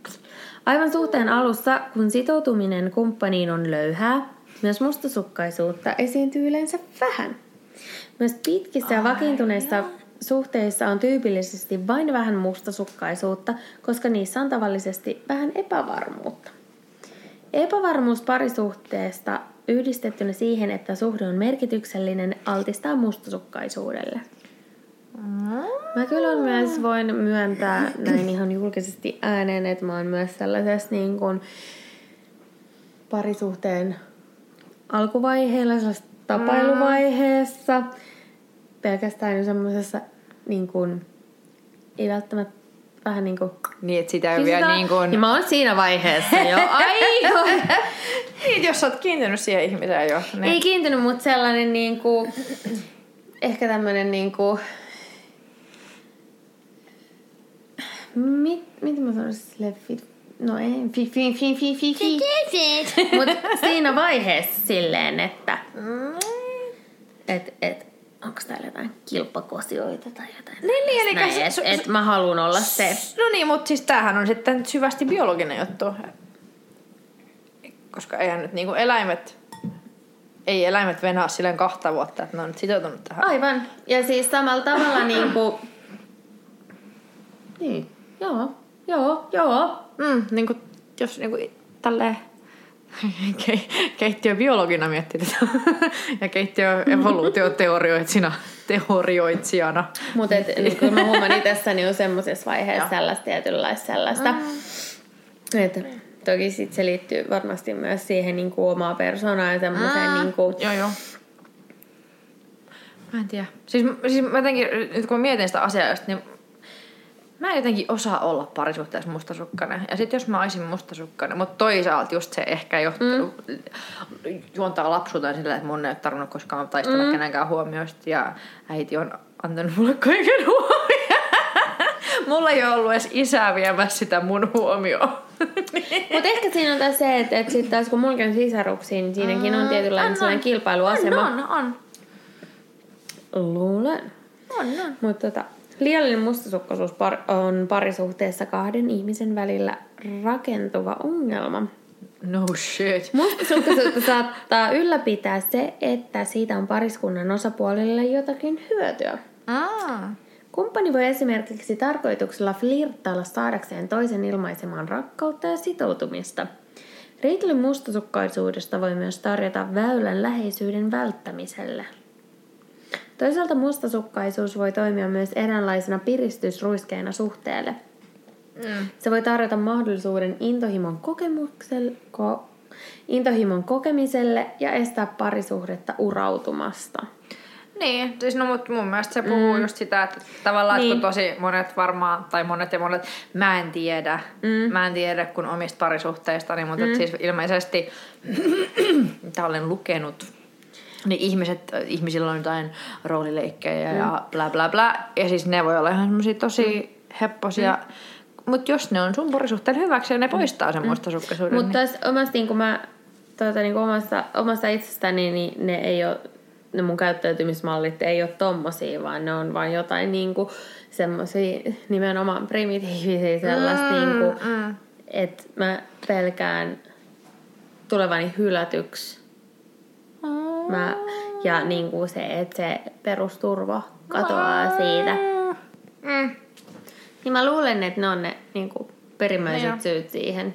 [0.66, 4.30] Aivan suhteen alussa, kun sitoutuminen kumppaniin on löyhää,
[4.62, 7.36] myös mustasukkaisuutta esiintyy yleensä vähän.
[8.20, 9.84] Myös pitkissä ja vakiintuneissa
[10.22, 16.52] suhteissa on tyypillisesti vain vähän mustasukkaisuutta, koska niissä on tavallisesti vähän epävarmuutta.
[17.54, 24.22] Epävarmuus parisuhteesta yhdistettynä siihen, että suhde on merkityksellinen, altistaa mustasukkaisuudelle.
[25.96, 31.20] Mä kyllä myös voin myöntää näin ihan julkisesti ääneen, että mä oon myös sellaisessa niin
[31.20, 31.42] kuin
[33.10, 33.96] parisuhteen
[34.90, 35.74] alkuvaiheella,
[36.28, 37.84] tapailuvaiheessa,
[38.86, 40.02] pelkästään jo semmoisessa
[40.48, 41.06] niin kuin,
[41.98, 42.54] ei välttämättä
[43.06, 45.12] vähän niin kuin Niin, että sitä ei vielä niin kuin...
[45.12, 46.58] Niin mä oon siinä vaiheessa jo.
[46.72, 47.62] Aivan.
[48.46, 50.22] Niin, jos sä oot kiintynyt siihen ihmiseen jo.
[50.34, 50.44] Niin.
[50.44, 52.28] Ei kiintynyt, mutta sellainen niinku,
[53.42, 54.60] ehkä tämmönen niinku,
[58.16, 60.04] mit, mitä mä sanoisin silleen, fit,
[60.40, 61.96] no ei, fi, fi, fi, fi, fi,
[62.52, 63.16] fi.
[63.16, 63.30] Mut
[63.60, 65.58] siinä vaiheessa silleen, että
[67.28, 67.95] et, et,
[68.26, 70.58] onko täällä jotain kilpakosioita tai jotain.
[70.62, 72.98] Niin, niin, eli Näin, se- et, et mä haluan olla se.
[73.18, 75.86] No niin, mutta siis tämähän on sitten syvästi biologinen juttu.
[77.92, 79.38] Koska eihän nyt niinku eläimet,
[80.48, 83.28] ei eläimet venaa silleen kahta vuotta, että ne on nyt sitoutunut tähän.
[83.28, 83.62] Aivan.
[83.88, 85.60] Ja siis samalla tavalla niinku...
[87.60, 88.52] Niin, joo,
[88.88, 89.80] joo, joo.
[89.98, 90.62] Mm, niin kuin,
[91.00, 91.52] jos niin kuin,
[91.82, 92.18] tälleen
[93.98, 95.38] keittiöbiologina miettii tätä
[96.22, 98.32] ja keittiöevoluutioteorioitsina
[98.68, 99.88] teorioitsijana.
[100.16, 104.32] Mutta niin kyllä mä huomaan itsessäni on semmoisessa vaiheessa sellaista tietynlaista sellaista.
[104.32, 104.40] Mm.
[105.60, 105.80] Että
[106.26, 110.20] toki sit se liittyy varmasti myös siihen niin kuin omaa persoonaan ja semmoiseen Mm.
[110.20, 110.90] niin kuin, Joo, joo.
[113.14, 113.46] Mä en tiedä.
[113.66, 116.20] Siis, siis mä jotenkin, nyt kun mä mietin sitä asiaa, just, niin
[117.40, 119.82] mä en jotenkin osaa olla parisuhteessa mustasukkainen.
[119.92, 124.42] Ja sitten jos mä olisin mustasukkainen, mutta toisaalta just se ehkä johtuu, mm.
[124.56, 127.12] juontaa lapsuuteen sillä, että mun ei ole tarvinnut koskaan taistella mm.
[127.12, 128.10] kenenkään huomioista.
[128.10, 128.34] Ja
[128.70, 129.12] äiti on
[129.44, 131.26] antanut mulle kaiken huomioon.
[132.28, 135.10] Mulla ei ole ollut edes isää viemässä sitä mun huomioon.
[136.14, 139.16] Mutta ehkä siinä on taas se, että, että sitten taas kun mulla on sisaruksia, niin
[139.16, 140.44] siinäkin on tietynlainen on, sellainen on.
[140.44, 141.28] kilpailuasema.
[141.28, 141.76] On, on, on.
[143.34, 144.12] Luulen.
[144.60, 144.98] On, on.
[145.02, 145.46] Mutta tota,
[145.80, 149.78] liiallinen mustasukkaisuus par- on parisuhteessa kahden ihmisen välillä
[150.24, 151.68] rakentuva ongelma.
[152.22, 153.14] No shit.
[153.14, 159.18] Mustasukkaisuutta saattaa ylläpitää se, että siitä on pariskunnan osapuolille jotakin hyötyä.
[159.48, 160.10] Ah.
[160.52, 166.48] Kumppani voi esimerkiksi tarkoituksella flirttailla saadakseen toisen ilmaisemaan rakkautta ja sitoutumista.
[167.24, 171.86] Riitely mustasukkaisuudesta voi myös tarjota väylän läheisyyden välttämiselle.
[173.18, 177.76] Toisaalta mustasukkaisuus voi toimia myös eräänlaisena piristysruiskeena suhteelle.
[178.56, 178.88] Mm.
[179.00, 182.50] Se voi tarjota mahdollisuuden intohimon, kokemukselle, ko,
[183.08, 187.06] intohimon kokemiselle ja estää parisuhdetta urautumasta.
[187.80, 189.62] Niin, siis no mut mun mielestä se puhuu mm.
[189.62, 190.90] just sitä, että tavallaan niin.
[190.90, 191.02] Niin.
[191.02, 194.74] kun tosi monet varmaan, tai monet ja monet, mä en tiedä, mm.
[194.74, 196.96] mä en tiedä kun omista parisuhteistani, mutta mm.
[196.96, 197.90] siis ilmeisesti,
[199.24, 200.26] mitä olen lukenut,
[201.06, 202.72] niin ihmiset, ihmisillä on jotain
[203.04, 203.98] roolileikkejä mm.
[203.98, 207.16] ja bla bla bla, ja siis ne voi olla ihan semmosia tosi mm.
[207.22, 208.52] hepposia, mm.
[208.52, 211.90] mutta jos ne on sun parisuhteen hyväksi ja ne poistaa sen mustasukkaisuuden, Mutta niin...
[211.90, 212.80] taas omasta, niin mä,
[213.38, 216.20] tuota, niin omasta, omasta itsestäni, niin ne ei ole,
[216.74, 220.50] ne mun käyttäytymismallit ei ole tommosia, vaan ne on vain jotain niin kuin,
[220.92, 224.76] semmosia nimenomaan primitiivisiä sellaista, mm, niin kuin, mm.
[225.08, 226.80] että mä pelkään
[227.88, 229.25] tulevani hylätyksi.
[230.70, 230.96] Mä,
[231.44, 235.18] ja niin kuin se, että se perusturva katoaa siitä.
[236.02, 236.36] Mm.
[237.24, 238.88] Niin mä luulen, että ne on ne niin kuin,
[239.18, 240.54] perimmäiset Niin syyt siihen.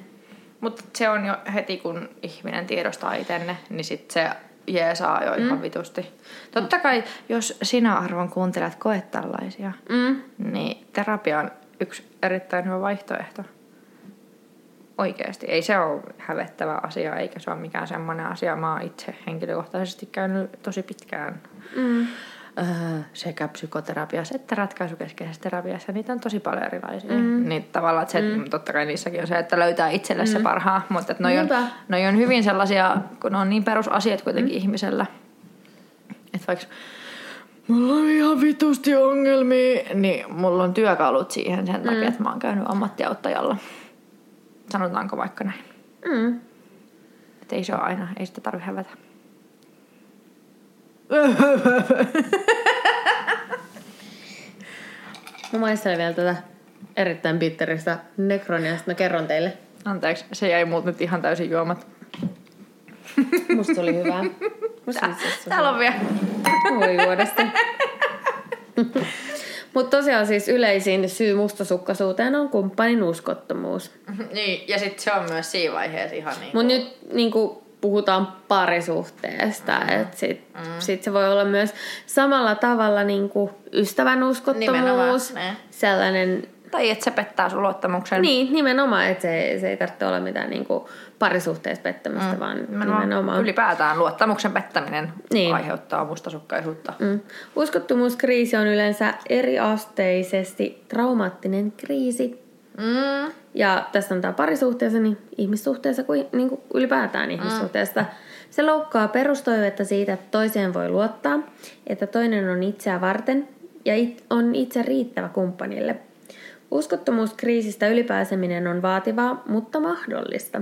[0.61, 4.29] Mutta se on jo heti, kun ihminen tiedostaa itenne, niin sit se
[4.67, 5.61] jeesaa jo ihan mm.
[5.61, 6.05] vitusti.
[6.51, 10.21] Totta kai, jos sinä arvon kuuntelet koet tällaisia, Mm.
[10.37, 13.43] niin terapia on yksi erittäin hyvä vaihtoehto.
[15.01, 15.45] Oikeasti.
[15.45, 18.55] Ei se ole hävettävä asia, eikä se ole mikään semmoinen asia.
[18.55, 21.41] Mä oon itse henkilökohtaisesti käynyt tosi pitkään
[21.75, 22.07] Mm.
[22.57, 22.65] öö,
[23.13, 25.91] sekä psykoterapiassa että ratkaisukeskeisessä terapiassa.
[25.91, 27.11] Niitä on tosi paljon erilaisia.
[27.11, 27.49] Mm.
[27.49, 28.49] Niin tavallaan, että se, mm.
[28.49, 30.27] totta kai niissäkin on se, että löytää itselle mm.
[30.27, 30.85] se parhaa.
[30.89, 31.49] Mutta että noi, on,
[31.87, 34.57] noi on hyvin sellaisia, kun on niin perusasiat kuitenkin mm.
[34.57, 35.05] ihmisellä.
[36.33, 36.65] Että vaikka
[37.67, 42.39] mulla on ihan vitusti ongelmia, niin mulla on työkalut siihen sen takia, että mä oon
[42.39, 43.57] käynyt ammattiauttajalla.
[44.71, 45.63] Sanotaanko vaikka näin.
[46.05, 46.39] Mm.
[47.41, 48.89] Että ei se ole aina, ei sitä tarvitse hävätä.
[55.53, 56.35] Mä maistelen vielä tätä
[56.95, 59.57] erittäin bitteristä nekronia, sitten mä kerron teille.
[59.85, 61.87] Anteeksi, se jäi muut nyt ihan täysin juomat.
[63.55, 64.23] Musta oli hyvää.
[64.85, 65.95] Musta siis Täällä on vielä.
[66.75, 67.47] Voi juoda sitä.
[69.73, 73.91] Mutta tosiaan siis yleisin syy mustasukkaisuuteen on kumppanin uskottomuus.
[74.33, 79.79] niin, ja sitten se on myös siinä vaiheessa ihan niin Mutta nyt niinku, puhutaan parisuhteesta,
[79.79, 80.01] mm.
[80.01, 80.61] että sit, mm.
[80.79, 81.73] sit se voi olla myös
[82.05, 85.57] samalla tavalla niinku ystävän uskottomuus, Nimenomaan, ne.
[85.69, 88.21] sellainen, Tai että se pettää sun luottamuksen.
[88.21, 90.89] niin nimenomaan, että se, se ei tarvitse olla mitään niinku
[91.21, 92.39] parisuhteessa pettämistä, mm.
[92.39, 93.01] vaan Nimenomaan.
[93.01, 93.41] nimenomaan.
[93.41, 95.55] Ylipäätään luottamuksen pettäminen Niin.
[95.55, 96.93] aiheuttaa mustasukkaisuutta.
[96.99, 97.19] Mm.
[97.55, 102.43] Uskottomuuskriisi on yleensä eriasteisesti traumaattinen kriisi.
[102.77, 103.31] Mm.
[103.53, 108.05] Ja tässä on tämä parisuhteessa, niin ihmissuhteessa kuin, niin kuin ylipäätään ihmissuhteessa.
[108.49, 111.39] Se loukkaa perustoivetta siitä, että toiseen voi luottaa,
[111.87, 113.47] että toinen on itseä varten
[113.85, 115.95] ja it, on itse riittävä kumppanille.
[116.71, 120.61] Uskottomuuskriisistä ylipääseminen on vaativaa, mutta mahdollista.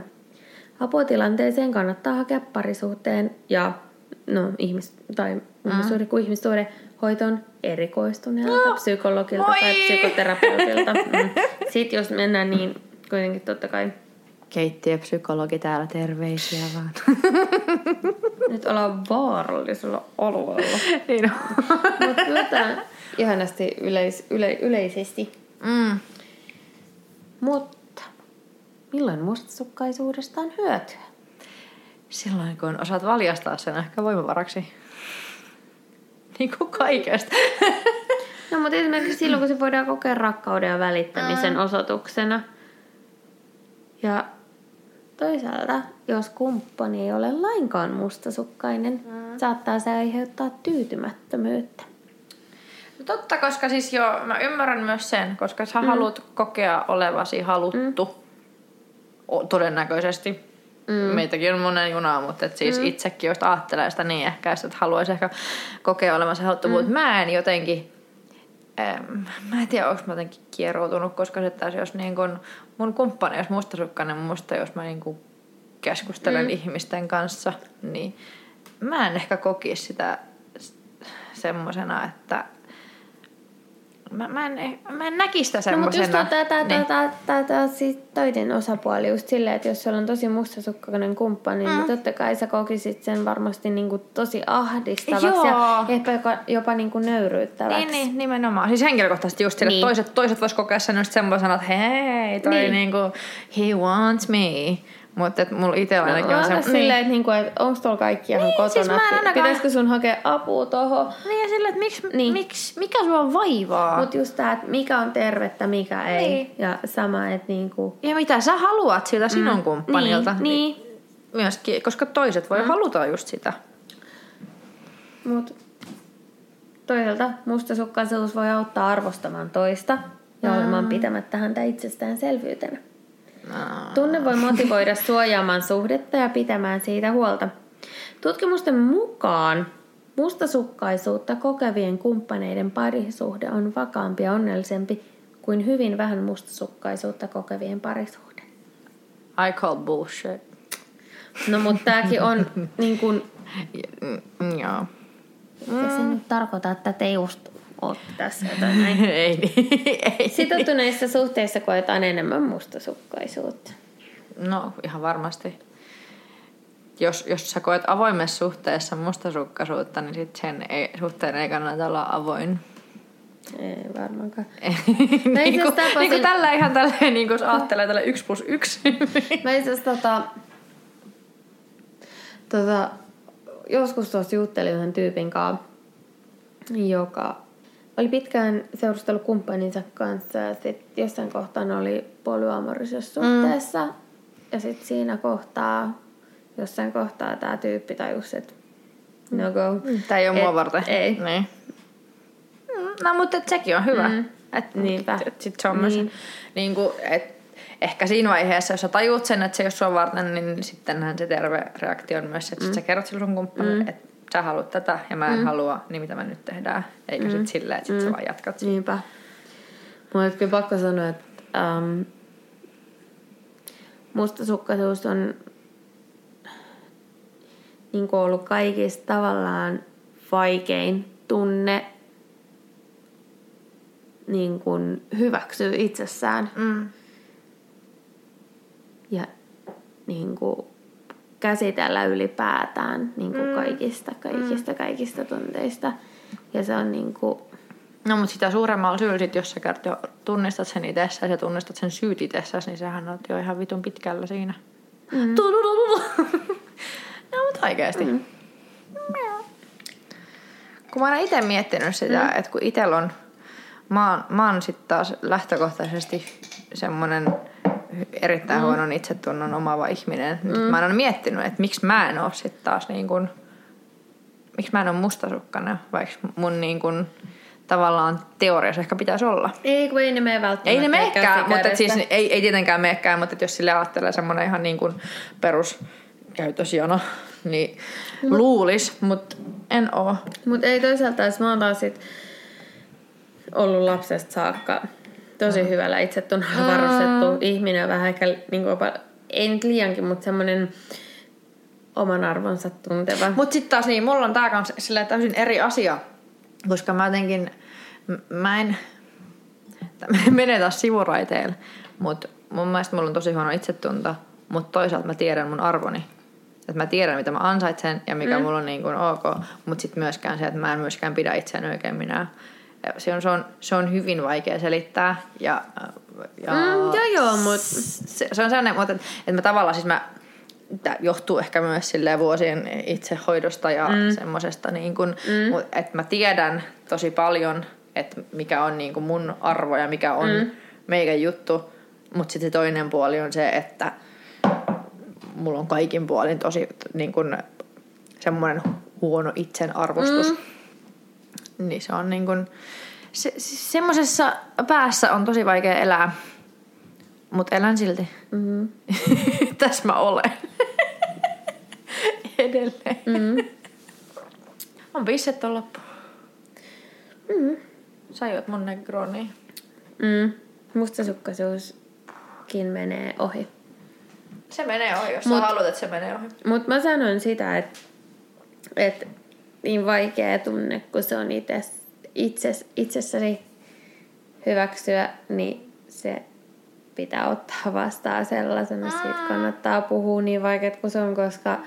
[0.80, 3.72] Apua tilanteeseen kannattaa hakea parisuhteen ja
[4.28, 6.68] no, ihmis, tai ihmissuhde kuin ihmissuhde
[7.02, 9.60] hoitoon erikoistuneelta psykologilta moi!
[9.60, 10.94] tai psykoterapeutilta.
[11.10, 11.30] Mm.
[11.70, 12.76] Sitten jos mennään niin
[13.10, 13.92] kuitenkin totta kai
[14.50, 16.92] Keittiöpsykologi täällä, terveisiä vaan.
[18.52, 20.78] nyt ollaan vaarallisella alueella.
[21.08, 21.32] niin on.
[22.08, 22.82] Mutta puhutaan
[23.18, 25.32] ihanasti yleis, yle, yleisesti.
[25.64, 26.00] mm.
[27.42, 27.78] Mutta
[28.94, 31.10] milloin mustasukkaisuudesta on hyötyä?
[32.10, 34.74] Silloin kun osaat valjastaa sen ehkä voimavaraksi.
[36.40, 37.36] Niin kuin kaikesta.
[38.52, 41.60] No mutta esimerkiksi silloin, kun se voidaan kokea rakkauden ja välittämisen mm.
[41.60, 42.42] osoituksena.
[44.04, 44.26] Ja
[45.18, 49.40] toisaalta, jos kumppani ei ole lainkaan mustasukkainen, mm.
[49.40, 51.84] saattaa se aiheuttaa tyytymättömyyttä.
[53.00, 55.88] No totta, koska siis joo, mä ymmärrän myös sen, koska sä mm.
[55.88, 58.06] haluat kokea olevasi haluttu.
[58.06, 58.29] Mm.
[59.50, 60.50] Todennäköisesti.
[60.88, 60.94] Mm.
[60.94, 62.86] Meitäkin on monen junaa, mutta et siis mm.
[62.86, 65.30] itsekin, jos ajattelee sitä niin ehkä, että haluaisi ehkä
[65.82, 66.72] kokea olevansa haluttu, mm.
[66.72, 67.94] mutta mä en jotenkin,
[68.80, 69.18] ähm,
[69.50, 72.40] mä en tiedä, onko mä jotenkin kieroutunut, koska se taas jos niin kun,
[72.78, 75.20] mun kumppani olisi mustasukkainen musta, jos mä niin kun
[75.82, 76.50] keskustelen mm.
[76.50, 78.18] ihmisten kanssa, niin
[78.80, 80.18] mä en ehkä kokisi sitä
[81.34, 82.46] semmosena, että
[84.12, 86.24] mä, mä, en, mä en näkisi sitä No mutta just tämä
[86.68, 86.86] niin.
[86.86, 91.66] tää, tää, tää, siis toinen osapuoli just silleen, että jos sulla on tosi mustasukkainen kumppani,
[91.66, 91.72] mm.
[91.72, 95.46] niin totta kai sä kokisit sen varmasti niinku tosi ahdistavaksi Joo.
[95.46, 97.86] ja ehkä jopa, jopa niinku nöyryyttäväksi.
[97.86, 98.68] Niin, niin, nimenomaan.
[98.68, 99.76] Siis henkilökohtaisesti just sille, Niin.
[99.76, 99.86] niin.
[99.86, 102.62] toiset, toiset vois kokea sen just semmoisena, että hei, toi Niin.
[102.62, 102.72] niin.
[102.72, 102.98] niinku,
[103.58, 104.78] he wants me.
[105.20, 106.72] Mutta mulla itsellä No, ainakin on se...
[106.72, 108.70] silleen, että, niinku, et onko tuolla kaikki ihan Niin, kotona?
[108.70, 111.14] siis mä ainakaan- Pitäisikö sun hakea apua tohon?
[111.26, 112.18] Niin, ja silleen, että miksi, Niin.
[112.18, 112.34] niin.
[112.34, 114.00] miksi, mikä sua vaivaa?
[114.00, 116.28] Mutta just tää, että mikä on tervettä, mikä ei.
[116.28, 116.56] Niin.
[116.58, 117.98] Ja sama, että niinku...
[118.04, 120.36] Ja mitä sä haluat siltä sinun Mm, kumppanilta.
[120.40, 120.76] niin,
[121.34, 122.68] Myöskin, koska toiset voi mm.
[122.68, 123.54] haluta just sitä.
[125.26, 125.56] Mut
[126.88, 129.98] toisaalta mustasukkaisuus voi auttaa arvostamaan toista
[130.42, 132.78] ja olemaan pitämättä häntä itsestäänselvyytenä.
[133.94, 137.50] Tunne voi motivoida suojaamaan suhdetta ja pitämään siitä huolta.
[138.22, 139.68] Tutkimusten mukaan
[140.16, 145.02] mustasukkaisuutta kokevien kumppaneiden parisuhde on vakaampi ja onnellisempi
[145.42, 148.42] kuin hyvin vähän mustasukkaisuutta kokevien parisuhde.
[149.50, 150.42] I call bullshit.
[151.48, 152.46] No mutta tämäkin on
[152.78, 153.24] niin kuin,
[154.40, 154.86] Mm, Joo.
[155.84, 157.50] ja se nyt tarkoittaa, että te just
[157.82, 159.06] ootte tässä jotain näin.
[159.10, 160.30] ei, niin, ei.
[160.36, 163.72] Sitoutuneissa suhteissa koetaan enemmän mustasukkaisuutta.
[164.38, 165.60] No, ihan varmasti.
[167.00, 172.08] Jos, jos sä koet avoimessa suhteessa mustasukkaisuutta, niin sit sen ei, suhteen ei kannata olla
[172.12, 172.60] avoin.
[173.60, 174.48] Ei varmaankaan.
[174.62, 178.26] niin itse asiassa kuin, tapasin- niin kuin tällä ihan tälleen, niin kuin ajattelee tällä yksi
[178.26, 178.80] plus yksi.
[179.44, 180.22] Mä itse asiassa tota,
[182.50, 182.90] tota,
[183.70, 185.66] joskus tuossa juttelin yhden tyypin kanssa,
[186.88, 187.49] joka
[188.00, 193.86] oli pitkään seurustellut kumppaninsa kanssa ja sitten jossain kohtaa ne oli polyamorisessa suhteessa.
[193.86, 193.94] Mm.
[194.52, 196.02] Ja sitten siinä kohtaa,
[196.58, 198.54] jossain kohtaa tämä tyyppi tajusi, että
[199.32, 199.90] no go.
[200.08, 200.84] Tämä ei ole mua varten.
[200.88, 201.20] Ei.
[201.24, 201.48] Niin.
[202.78, 204.10] Mm, No, mutta et sekin on hyvä.
[204.10, 204.16] Mm.
[204.16, 204.26] Mm.
[204.54, 205.20] Et, Niinpä.
[205.26, 206.12] Et sit se on myös, Niin.
[206.56, 207.24] niin kuin, et,
[207.82, 211.18] ehkä siinä vaiheessa, jos sä tajuut sen, että se ei ole sua varten, niin sittenhän
[211.18, 212.74] se terve reaktio on myös, että mm.
[212.74, 213.90] sä kerrot sille sun kumppanille, mm.
[213.90, 215.46] että sä haluat tätä ja mä en mm.
[215.46, 216.86] halua, niin mitä me nyt tehdään.
[217.10, 217.32] Eikä mm.
[217.32, 218.02] sit silleen, että sit mm.
[218.02, 218.62] sä vaan jatkat.
[218.62, 219.00] Niinpä.
[220.14, 221.24] Mulla on kyllä pakko sanoa, että
[221.56, 222.02] ähm,
[224.14, 225.36] mustasukkaisuus on
[227.94, 229.80] niin ollut kaikista tavallaan
[230.32, 231.86] vaikein tunne
[234.28, 236.52] niin kuin hyväksyä itsessään.
[236.56, 236.90] Mm.
[239.12, 239.26] Ja
[240.08, 240.69] niin kuin
[241.40, 243.56] käsitellä ylipäätään niin kuin Mm.
[243.56, 245.92] kaikista, kaikista, kaikista tunteista.
[246.54, 247.40] Ja se on niin kuin,
[248.08, 251.76] No mutta sitä suuremmalla syyllä sit, jos sä kerta jo tunnistat sen itsessäsi ja tunnistat
[251.76, 254.54] sen syyt itsessäsi, niin sähän oot jo ihan vitun pitkällä siinä.
[255.12, 255.36] Mm.
[257.32, 258.06] no mutta oikeesti.
[258.06, 258.20] Mm.
[260.94, 262.40] Kun mä oon itse miettinyt sitä, mm.
[262.40, 263.12] että kun itellä on,
[263.90, 266.26] mä oon, mä oon sit taas lähtökohtaisesti
[266.74, 267.36] semmonen
[268.22, 268.66] erittäin mm.
[268.66, 270.40] huonon itsetunnon omaava ihminen.
[270.44, 270.60] Mm.
[270.60, 273.30] Mä oon miettinyt, että miksi mä en oo sit taas niin kuin,
[274.58, 277.08] miksi mä en oo mustasukkainen, vaikka mun niin kuin,
[277.68, 279.50] tavallaan teoriassa ehkä pitäisi olla.
[279.64, 280.70] ei kun ei ne mene välttämättä.
[280.70, 284.46] Ei ne meekään, käsi mutta siis ei, ei tietenkään meekään, mutta jos sille ajattelee semmoinen
[284.46, 284.94] ihan niin kuin
[285.42, 287.00] peruskäytösjano,
[287.44, 287.78] niin
[288.24, 289.36] luulis, mutta
[289.70, 290.16] en oo.
[290.46, 292.00] Mutta ei toisaalta, jos mä oon taas sit
[293.56, 294.82] ollut lapsesta saakka
[295.40, 298.78] tosi hyvällä itsetunnolla varustettu ihminen, vähän ehkä niin kuin,
[299.30, 300.70] ei nyt liiankin, mutta semmoinen
[301.96, 303.30] oman arvonsa tunteva.
[303.36, 305.98] Mutta sitten taas niin, mulla on tää kanssa silleen täysin eri asia,
[306.68, 307.52] koska mä jotenkin,
[308.30, 308.78] mä en,
[310.00, 311.56] tää menee taas sivuraiteille,
[312.00, 314.16] mutta mun mielestä mulla on tosi huono itsetunto,
[314.50, 316.06] mutta toisaalta mä tiedän mun arvoni.
[316.60, 318.44] Että mä tiedän, mitä mä ansaitsen ja mikä mm.
[318.44, 319.24] mulla on niin kuin ok,
[319.66, 322.28] mutta sitten myöskään se, että mä en myöskään pidä itseäni oikein minä.
[322.98, 325.22] Se on, se, on, se on hyvin vaikea selittää.
[325.40, 325.62] Ja,
[326.48, 327.62] ja Mm, joo, joo, mut-
[328.06, 330.02] se, se on sellainen, mutta että, että mä tavallaan siis mä,
[330.84, 334.16] tämä johtuu ehkä myös silleen vuosien itsehoidosta ja mm.
[334.16, 335.60] semmoisesta, niin kun, mm.
[335.60, 337.66] että mä tiedän tosi paljon,
[337.96, 340.52] että mikä on niin kun mun arvo ja mikä on mm.
[340.88, 341.74] meikän juttu,
[342.14, 343.92] mutta sitten se toinen puoli on se, että
[345.36, 347.38] mulla on kaikin puolin tosi niin kun,
[348.20, 348.62] semmoinen
[349.02, 350.30] huono itsen arvostus.
[350.30, 350.38] Mm.
[351.60, 352.48] Niin se on niin kun,
[353.12, 354.36] se, se, semmoisessa
[354.68, 356.12] päässä on tosi vaikea elää,
[357.32, 358.10] mutta elän silti.
[358.32, 358.70] Mm-hmm.
[359.58, 360.32] Tässä mä olen.
[362.38, 363.00] Edelleen.
[363.06, 363.38] Mm.
[364.94, 365.80] On pisset on loppu.
[367.30, 367.58] Mm.
[368.12, 369.32] Sä juot mun negroni.
[369.98, 370.34] Mm.
[370.74, 373.48] Mustasukkaisuuskin menee ohi.
[374.50, 376.28] Se menee ohi, jos Mut- sä haluat, että se menee ohi.
[376.46, 377.80] Mutta mä sanon sitä, että
[378.76, 379.08] et
[379.64, 381.82] niin vaikea tunne, kun se on itses,
[382.16, 383.42] itses, itsessäni
[384.46, 386.22] hyväksyä, niin se
[386.96, 388.92] pitää ottaa vastaan sellaisena.
[388.92, 391.60] Siitä kannattaa puhua niin vaikeat kuin se on, koska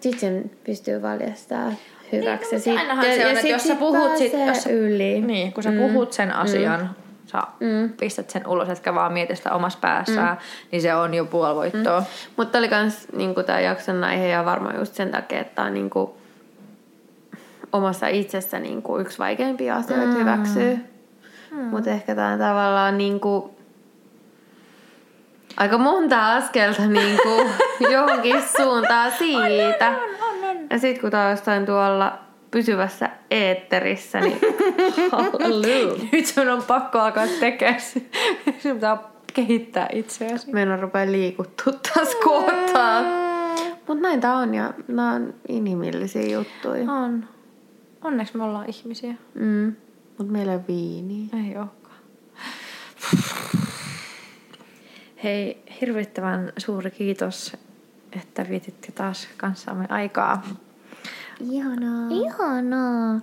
[0.00, 1.76] sit sen pystyy valjastamaan
[2.12, 2.56] hyväksi.
[2.56, 5.20] Niin, no, mutta ainahan se on, että sit jos sä puhut sit- jos- yli.
[5.20, 5.78] Niin, kun sä mm.
[5.78, 7.03] puhut sen asian, mm.
[7.26, 7.92] Sä Mm.
[8.00, 10.68] pistät sen ulos, etkä vaan mieti sitä omassa päässään, mm.
[10.72, 12.00] niin se on jo puoli voittoa.
[12.00, 12.06] Mm.
[12.36, 15.74] Mutta oli kans niinku tää jakson aihe ja varmaan just sen takia, että tää on
[15.74, 16.16] niinku
[17.72, 20.14] omassa itsessä niinku yksi vaikeimpia asioita mm.
[20.14, 20.76] hyväksyä.
[21.50, 21.58] Mm.
[21.58, 23.54] Mutta ehkä tää on tavallaan niinku
[25.56, 27.50] aika monta askelta niinku
[27.92, 29.88] johonkin suuntaan siitä.
[29.88, 30.56] On, on.
[30.70, 32.23] Ja sit kun tää on jostain tuolla
[32.54, 34.40] pysyvässä eetterissä, niin.
[36.12, 37.80] Nyt sun on pakko alkaa tekemään.
[37.80, 38.02] se.
[38.58, 38.98] Sun pitää
[39.34, 40.52] kehittää itseäsi.
[40.52, 43.02] Meidän rupeaa liikuttua taas kohtaa.
[43.88, 46.92] Mutta näin tää on ja nämä on inhimillisiä juttuja.
[46.92, 47.28] On.
[48.02, 49.14] Onneksi me ollaan ihmisiä.
[49.34, 49.76] Mm.
[50.18, 51.28] Mutta meillä on viiniä.
[51.32, 52.00] Ei olekaan.
[55.24, 57.56] Hei, hirvittävän suuri kiitos,
[58.12, 60.42] että vietitte taas kanssamme aikaa.
[61.40, 62.08] Ihanaa.
[62.10, 63.20] Ihanaa.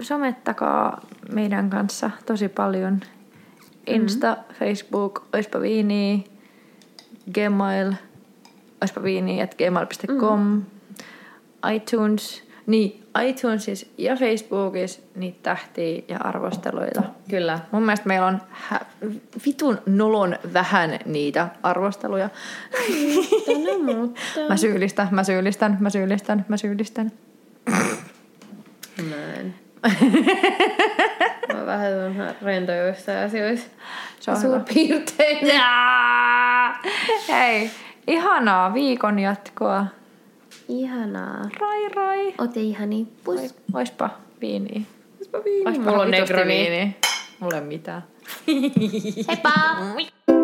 [0.00, 3.00] Somettakaa meidän kanssa tosi paljon.
[3.86, 4.54] Insta, mm-hmm.
[4.54, 6.24] Facebook, oispa viini,
[7.34, 7.92] Gmail,
[8.82, 11.74] oispa viini, at gmail.com, mm-hmm.
[11.74, 17.02] iTunes, niin iTunesissa ja Facebookissa niitä tähtiä ja arvosteluita.
[17.30, 17.58] Kyllä.
[17.70, 18.80] Mun mielestä meillä on hä-
[19.46, 22.28] vitun nolon vähän niitä arvosteluja.
[23.46, 24.20] Tänä mutta.
[24.48, 27.12] Mä syyllistän, mä syyllistän, mä syyllistän, mä syyllistän.
[29.10, 29.54] Näin.
[31.54, 31.92] Mä vähän
[32.42, 33.68] rento joissain asioissa.
[34.20, 34.40] Se on.
[34.40, 35.38] Suurpiirtein.
[37.28, 37.70] Hei,
[38.06, 39.86] ihanaa viikon jatkoa.
[40.70, 41.50] Ihanaa.
[41.60, 42.34] Rai rai.
[42.38, 43.06] Ootte ihani.
[43.24, 43.40] Pus.
[43.40, 44.10] Ois, oispa
[44.40, 44.80] viiniä.
[45.18, 45.66] Oispa viini.
[45.66, 46.96] Oispa Mulla on negroni.
[47.40, 48.04] Mulla ei mitään.
[49.28, 50.39] Heippa!